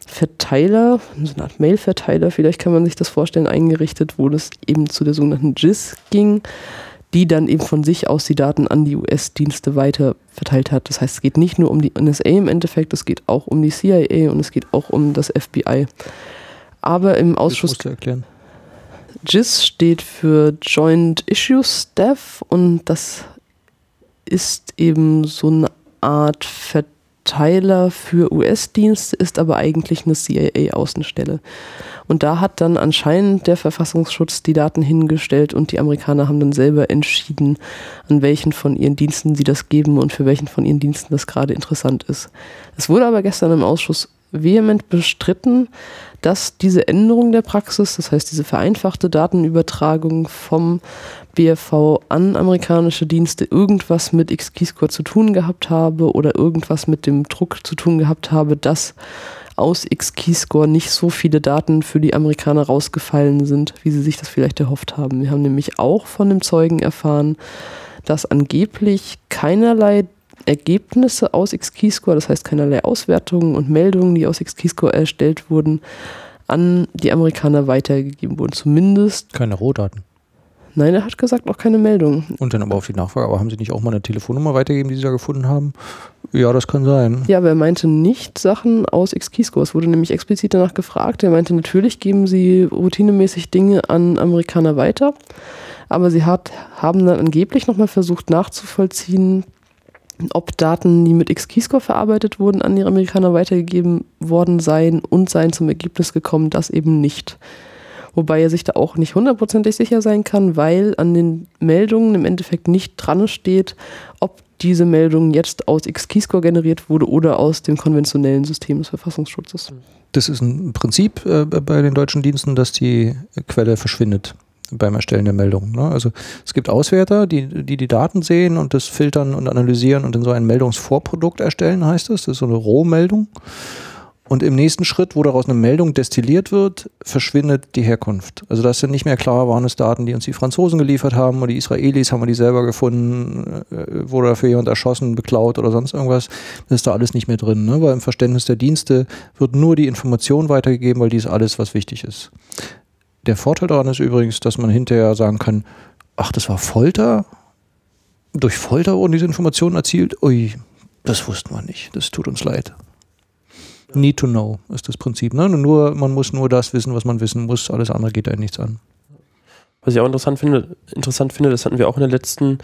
[0.06, 4.88] Verteiler, so eine Art Mail-Verteiler, vielleicht kann man sich das vorstellen, eingerichtet, wo das eben
[4.88, 6.40] zu der sogenannten GIS ging,
[7.12, 10.88] die dann eben von sich aus die Daten an die US-Dienste weiter verteilt hat.
[10.88, 13.60] Das heißt, es geht nicht nur um die NSA im Endeffekt, es geht auch um
[13.62, 15.86] die CIA und es geht auch um das FBI.
[16.80, 17.72] Aber im Ausschuss.
[17.72, 18.24] Das musst du erklären.
[19.24, 23.24] GIS steht für Joint Issue Staff und das
[24.24, 25.68] ist eben so eine
[26.00, 26.98] Art Verteiler
[27.28, 31.40] Verteiler für US-Dienste, ist aber eigentlich eine CIA-Außenstelle.
[32.06, 36.52] Und da hat dann anscheinend der Verfassungsschutz die Daten hingestellt und die Amerikaner haben dann
[36.52, 37.58] selber entschieden,
[38.08, 41.26] an welchen von ihren Diensten sie das geben und für welchen von ihren Diensten das
[41.26, 42.30] gerade interessant ist.
[42.78, 45.68] Es wurde aber gestern im Ausschuss vehement bestritten,
[46.20, 50.80] dass diese Änderung der Praxis, das heißt diese vereinfachte Datenübertragung vom
[51.34, 57.24] BFV an amerikanische Dienste irgendwas mit X-Keyscore zu tun gehabt habe oder irgendwas mit dem
[57.24, 58.94] Druck zu tun gehabt habe, dass
[59.54, 64.28] aus X-Keyscore nicht so viele Daten für die Amerikaner rausgefallen sind, wie sie sich das
[64.28, 65.22] vielleicht erhofft haben.
[65.22, 67.36] Wir haben nämlich auch von dem Zeugen erfahren,
[68.04, 70.06] dass angeblich keinerlei
[70.48, 75.82] Ergebnisse aus X-Keyscore, das heißt keinerlei Auswertungen und Meldungen, die aus X-Keyscore erstellt wurden,
[76.46, 78.52] an die Amerikaner weitergegeben wurden.
[78.52, 79.34] Zumindest.
[79.34, 80.02] Keine Rohdaten.
[80.74, 82.24] Nein, er hat gesagt, auch keine Meldung.
[82.38, 84.88] Und dann aber auf die Nachfrage, aber haben Sie nicht auch mal eine Telefonnummer weitergegeben,
[84.88, 85.72] die Sie da gefunden haben?
[86.32, 87.24] Ja, das kann sein.
[87.26, 89.64] Ja, aber er meinte nicht Sachen aus X-Keyscore.
[89.64, 91.22] Es wurde nämlich explizit danach gefragt.
[91.22, 95.14] Er meinte, natürlich geben sie routinemäßig Dinge an Amerikaner weiter,
[95.88, 99.44] aber sie hat, haben dann angeblich nochmal versucht nachzuvollziehen,
[100.32, 105.52] ob Daten, die mit X-Keyscore verarbeitet wurden, an die Amerikaner weitergegeben worden seien und seien
[105.52, 107.38] zum Ergebnis gekommen, dass eben nicht.
[108.14, 112.24] Wobei er sich da auch nicht hundertprozentig sicher sein kann, weil an den Meldungen im
[112.24, 113.76] Endeffekt nicht dran steht,
[114.20, 119.72] ob diese Meldung jetzt aus X-Keyscore generiert wurde oder aus dem konventionellen System des Verfassungsschutzes.
[120.12, 123.14] Das ist ein Prinzip äh, bei den deutschen Diensten, dass die
[123.46, 124.34] Quelle verschwindet
[124.70, 125.72] beim Erstellen der Meldung.
[125.72, 125.82] Ne?
[125.82, 126.10] Also
[126.44, 130.22] es gibt Auswerter, die, die die Daten sehen und das filtern und analysieren und in
[130.22, 132.22] so ein Meldungsvorprodukt erstellen, heißt das.
[132.22, 133.28] Das ist so eine Rohmeldung.
[134.28, 138.44] Und im nächsten Schritt, wo daraus eine Meldung destilliert wird, verschwindet die Herkunft.
[138.50, 141.38] Also das sind nicht mehr klar, waren es Daten, die uns die Franzosen geliefert haben
[141.38, 145.70] oder die Israelis, haben wir die selber gefunden, äh, wurde dafür jemand erschossen, beklaut oder
[145.70, 146.28] sonst irgendwas.
[146.68, 147.80] Das ist da alles nicht mehr drin, ne?
[147.80, 149.06] weil im Verständnis der Dienste
[149.38, 152.30] wird nur die Information weitergegeben, weil dies alles, was wichtig ist.
[153.28, 155.62] Der Vorteil daran ist übrigens, dass man hinterher sagen kann,
[156.16, 157.26] ach, das war Folter?
[158.32, 160.22] Durch Folter wurden diese Informationen erzielt?
[160.22, 160.54] Ui,
[161.04, 161.94] das wussten wir nicht.
[161.94, 162.72] Das tut uns leid.
[163.92, 165.34] Need to know ist das Prinzip.
[165.34, 165.46] Ne?
[165.46, 167.70] Nur, man muss nur das wissen, was man wissen muss.
[167.70, 168.78] Alles andere geht einem nichts an.
[169.82, 172.60] Was ich auch interessant finde, interessant finde, das hatten wir auch in der letzten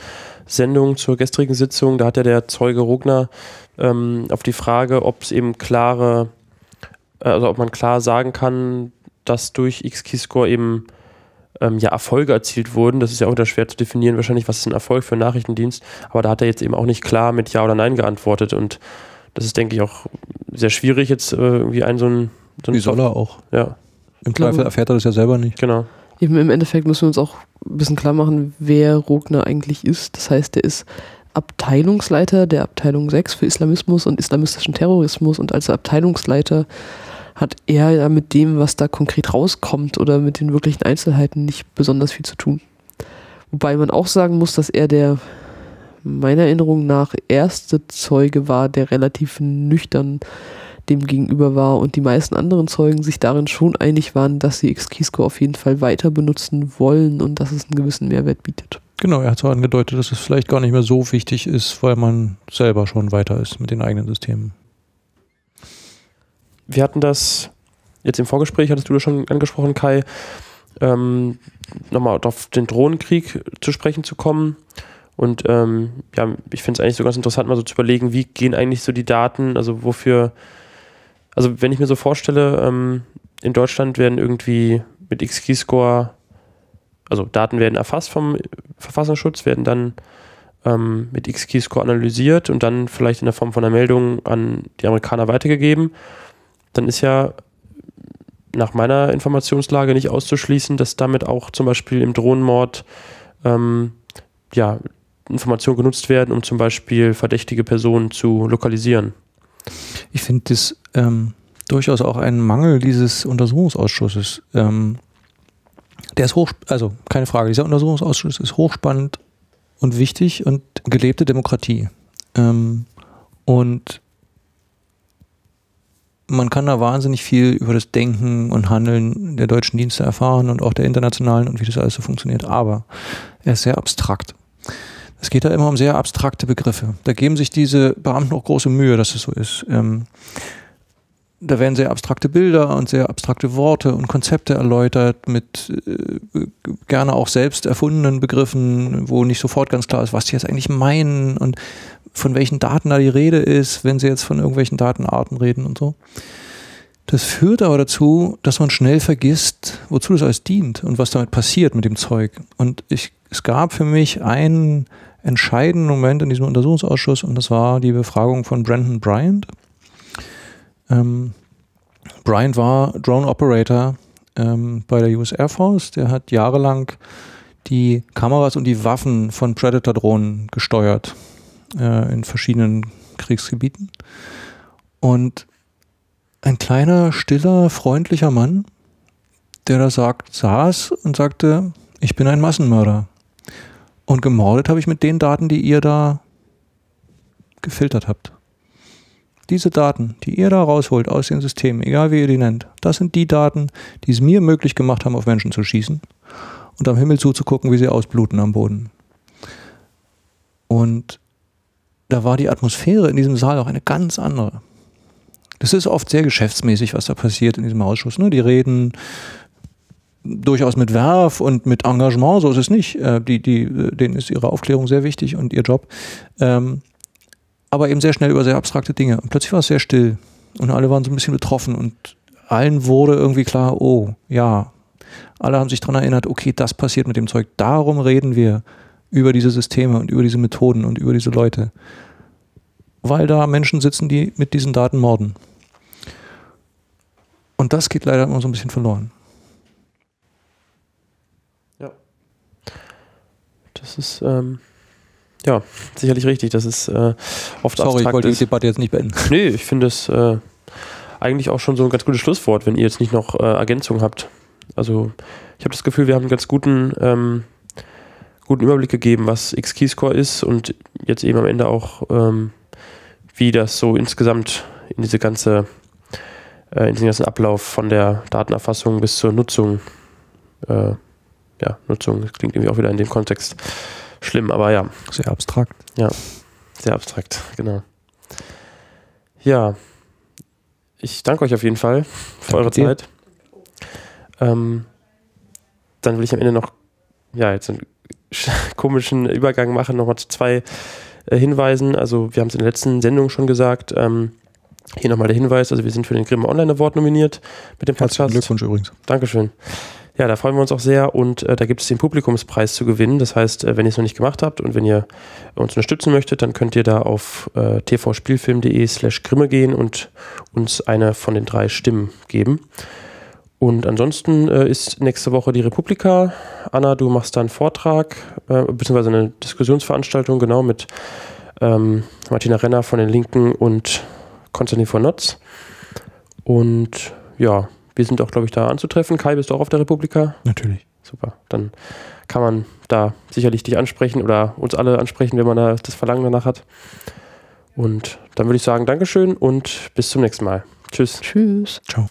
[0.46, 3.28] Sendung zur gestrigen Sitzung, da hat ja der Zeuge Rogner
[3.76, 6.30] ähm, auf die Frage, ob es eben klare,
[7.20, 8.92] äh, also ob man klar sagen kann,
[9.24, 10.86] dass durch X-Keyscore eben
[11.60, 13.00] ähm, ja Erfolge erzielt wurden.
[13.00, 15.20] Das ist ja auch wieder schwer zu definieren, wahrscheinlich, was ist ein Erfolg für einen
[15.20, 15.82] Nachrichtendienst.
[16.10, 18.52] Aber da hat er jetzt eben auch nicht klar mit Ja oder Nein geantwortet.
[18.52, 18.80] Und
[19.34, 20.06] das ist, denke ich, auch
[20.52, 22.30] sehr schwierig, jetzt äh, irgendwie einen so ein.
[22.64, 23.38] So Wie soll er auch?
[23.50, 23.76] Ja.
[24.24, 25.58] Im Zweifel erfährt er das ja selber nicht.
[25.58, 25.86] Genau.
[26.20, 27.34] Eben im Endeffekt müssen wir uns auch
[27.66, 30.16] ein bisschen klar machen, wer Rogner eigentlich ist.
[30.16, 30.86] Das heißt, er ist
[31.34, 36.66] Abteilungsleiter der Abteilung 6 für Islamismus und islamistischen Terrorismus und als Abteilungsleiter
[37.34, 41.74] hat er ja mit dem, was da konkret rauskommt oder mit den wirklichen Einzelheiten nicht
[41.74, 42.60] besonders viel zu tun.
[43.50, 45.18] Wobei man auch sagen muss, dass er der
[46.04, 50.20] meiner Erinnerung nach erste Zeuge war, der relativ nüchtern
[50.90, 54.70] dem gegenüber war und die meisten anderen Zeugen sich darin schon einig waren, dass sie
[54.70, 58.80] X-Keyscore auf jeden Fall weiter benutzen wollen und dass es einen gewissen Mehrwert bietet.
[58.98, 61.96] Genau, er hat so angedeutet, dass es vielleicht gar nicht mehr so wichtig ist, weil
[61.96, 64.52] man selber schon weiter ist mit den eigenen Systemen.
[66.66, 67.50] Wir hatten das
[68.02, 70.02] jetzt im Vorgespräch, hattest du das schon angesprochen, Kai,
[70.80, 71.38] ähm,
[71.90, 74.56] nochmal auf den Drohnenkrieg zu sprechen zu kommen.
[75.16, 78.24] Und ähm, ja, ich finde es eigentlich so ganz interessant, mal so zu überlegen, wie
[78.24, 80.32] gehen eigentlich so die Daten, also wofür,
[81.34, 83.02] also wenn ich mir so vorstelle, ähm,
[83.42, 86.10] in Deutschland werden irgendwie mit X-Keyscore,
[87.08, 88.36] also Daten werden erfasst vom
[88.78, 89.94] Verfassungsschutz, werden dann
[90.64, 94.86] ähm, mit X-Keyscore analysiert und dann vielleicht in der Form von einer Meldung an die
[94.86, 95.92] Amerikaner weitergegeben,
[96.74, 97.34] dann ist ja
[98.54, 102.84] nach meiner Informationslage nicht auszuschließen, dass damit auch zum Beispiel im Drohnenmord
[103.44, 103.92] ähm,
[104.52, 104.78] ja,
[105.28, 109.14] Informationen genutzt werden, um zum Beispiel verdächtige Personen zu lokalisieren.
[110.12, 111.34] Ich finde das ähm,
[111.68, 114.42] durchaus auch ein Mangel dieses Untersuchungsausschusses.
[114.54, 114.98] Ähm,
[116.16, 119.18] der ist hoch, also keine Frage, dieser Untersuchungsausschuss ist hochspannend
[119.80, 121.88] und wichtig und gelebte Demokratie.
[122.34, 122.84] Ähm,
[123.44, 124.00] und
[126.26, 130.62] man kann da wahnsinnig viel über das Denken und Handeln der deutschen Dienste erfahren und
[130.62, 132.44] auch der internationalen und wie das alles so funktioniert.
[132.44, 132.84] Aber
[133.44, 134.34] er ist sehr abstrakt.
[135.20, 136.94] Es geht da immer um sehr abstrakte Begriffe.
[137.04, 139.64] Da geben sich diese Beamten auch große Mühe, dass es so ist.
[139.68, 140.04] Ähm,
[141.46, 146.46] da werden sehr abstrakte Bilder und sehr abstrakte Worte und Konzepte erläutert mit äh,
[146.88, 150.68] gerne auch selbst erfundenen Begriffen, wo nicht sofort ganz klar ist, was die jetzt eigentlich
[150.68, 151.56] meinen und
[152.12, 155.78] von welchen Daten da die Rede ist, wenn sie jetzt von irgendwelchen Datenarten reden und
[155.78, 155.94] so.
[157.06, 161.30] Das führt aber dazu, dass man schnell vergisst, wozu das alles dient und was damit
[161.30, 162.32] passiert mit dem Zeug.
[162.56, 164.86] Und ich, es gab für mich einen
[165.22, 169.46] entscheidenden Moment in diesem Untersuchungsausschuss und das war die Befragung von Brandon Bryant.
[170.90, 171.32] Ähm,
[172.24, 173.96] Bryant war Drone Operator
[174.36, 175.90] ähm, bei der US Air Force.
[175.92, 176.92] Der hat jahrelang
[177.66, 181.14] die Kameras und die Waffen von Predator-Drohnen gesteuert
[181.78, 183.90] äh, in verschiedenen Kriegsgebieten.
[185.00, 185.46] Und
[186.42, 188.66] ein kleiner, stiller, freundlicher Mann,
[189.66, 193.08] der da sagt, saß und sagte, ich bin ein Massenmörder.
[194.04, 196.20] Und gemordet habe ich mit den Daten, die ihr da
[197.62, 198.32] gefiltert habt.
[199.50, 202.96] Diese Daten, die ihr da rausholt aus den Systemen, egal wie ihr die nennt, das
[202.96, 203.68] sind die Daten,
[204.04, 206.00] die es mir möglich gemacht haben, auf Menschen zu schießen
[206.78, 208.90] und am Himmel zuzugucken, wie sie ausbluten am Boden.
[210.66, 211.20] Und
[212.08, 214.62] da war die Atmosphäre in diesem Saal auch eine ganz andere.
[215.58, 218.18] Das ist oft sehr geschäftsmäßig, was da passiert in diesem Ausschuss.
[218.18, 218.30] Ne?
[218.30, 218.92] Die reden
[220.24, 222.96] durchaus mit Werf und mit Engagement, so ist es nicht.
[222.96, 225.86] Äh, die, die, denen ist ihre Aufklärung sehr wichtig und ihr Job.
[226.40, 226.82] Ähm,
[227.74, 229.20] aber eben sehr schnell über sehr abstrakte Dinge.
[229.20, 230.16] Und plötzlich war es sehr still.
[230.58, 231.94] Und alle waren so ein bisschen betroffen und
[232.46, 234.72] allen wurde irgendwie klar, oh, ja.
[235.40, 237.48] Alle haben sich daran erinnert, okay, das passiert mit dem Zeug.
[237.56, 238.62] Darum reden wir
[239.10, 241.72] über diese Systeme und über diese Methoden und über diese Leute.
[243.02, 245.34] Weil da Menschen sitzen, die mit diesen Daten morden.
[247.56, 249.10] Und das geht leider immer so ein bisschen verloren.
[251.78, 251.90] Ja.
[253.74, 254.60] Das ist, ähm,
[255.46, 255.62] ja,
[255.96, 256.50] sicherlich richtig.
[256.50, 257.14] Das ist äh,
[257.62, 259.12] oft Sorry, ich wollte die Debatte jetzt nicht beenden.
[259.30, 260.38] Nee, ich finde es äh,
[261.20, 264.02] eigentlich auch schon so ein ganz gutes Schlusswort, wenn ihr jetzt nicht noch äh, Ergänzungen
[264.02, 264.28] habt.
[264.76, 265.12] Also
[265.58, 267.44] ich habe das Gefühl, wir haben einen ganz guten, ähm,
[268.46, 270.74] guten Überblick gegeben, was X-Keyscore ist und
[271.06, 272.50] jetzt eben am Ende auch, ähm,
[273.36, 274.64] wie das so insgesamt
[274.96, 275.66] in diese ganze,
[276.74, 279.80] äh, in den ganzen Ablauf von der Datenerfassung bis zur Nutzung,
[280.68, 280.92] äh,
[281.60, 283.56] ja, Nutzung, das klingt irgendwie auch wieder in dem Kontext
[284.24, 284.88] schlimm, aber ja.
[285.10, 285.72] Sehr abstrakt.
[285.96, 286.08] Ja,
[286.78, 287.82] sehr abstrakt, genau.
[289.42, 289.76] Ja,
[290.98, 292.86] ich danke euch auf jeden Fall für danke eure dir.
[292.86, 293.08] Zeit.
[294.40, 294.86] Ähm,
[296.00, 296.72] dann will ich am Ende noch,
[297.34, 297.80] ja, jetzt einen
[298.76, 300.62] komischen Übergang machen, nochmal zu zwei
[301.26, 301.94] äh, Hinweisen.
[301.96, 303.92] Also, wir haben es in der letzten Sendung schon gesagt.
[303.96, 304.32] Ähm,
[304.96, 307.40] hier nochmal der Hinweis: Also, wir sind für den Grimme Online Award nominiert
[307.78, 308.18] mit dem Podcast.
[308.18, 308.92] Herzlichen Glückwunsch übrigens.
[309.06, 309.50] Dankeschön.
[310.16, 312.84] Ja, da freuen wir uns auch sehr und äh, da gibt es den Publikumspreis zu
[312.84, 313.18] gewinnen.
[313.18, 315.08] Das heißt, äh, wenn ihr es noch nicht gemacht habt und wenn ihr
[315.56, 320.10] uns unterstützen möchtet, dann könnt ihr da auf äh, tvspielfilm.de slash grimme gehen und
[320.52, 322.60] uns eine von den drei Stimmen geben.
[323.58, 326.32] Und ansonsten äh, ist nächste Woche die Republika.
[326.70, 328.14] Anna, du machst da einen Vortrag,
[328.48, 330.86] äh, beziehungsweise eine Diskussionsveranstaltung, genau, mit
[331.60, 334.04] ähm, Martina Renner von den Linken und
[334.52, 335.38] Konstantin von Notz.
[336.44, 339.16] Und ja, wir sind auch, glaube ich, da anzutreffen.
[339.16, 340.34] Kai, bist du auch auf der Republika?
[340.44, 340.86] Natürlich.
[341.02, 341.34] Super.
[341.48, 341.70] Dann
[342.28, 346.24] kann man da sicherlich dich ansprechen oder uns alle ansprechen, wenn man da das Verlangen
[346.24, 346.64] danach hat.
[347.76, 350.64] Und dann würde ich sagen, Dankeschön und bis zum nächsten Mal.
[350.90, 351.20] Tschüss.
[351.20, 351.80] Tschüss.
[351.88, 352.08] Ciao.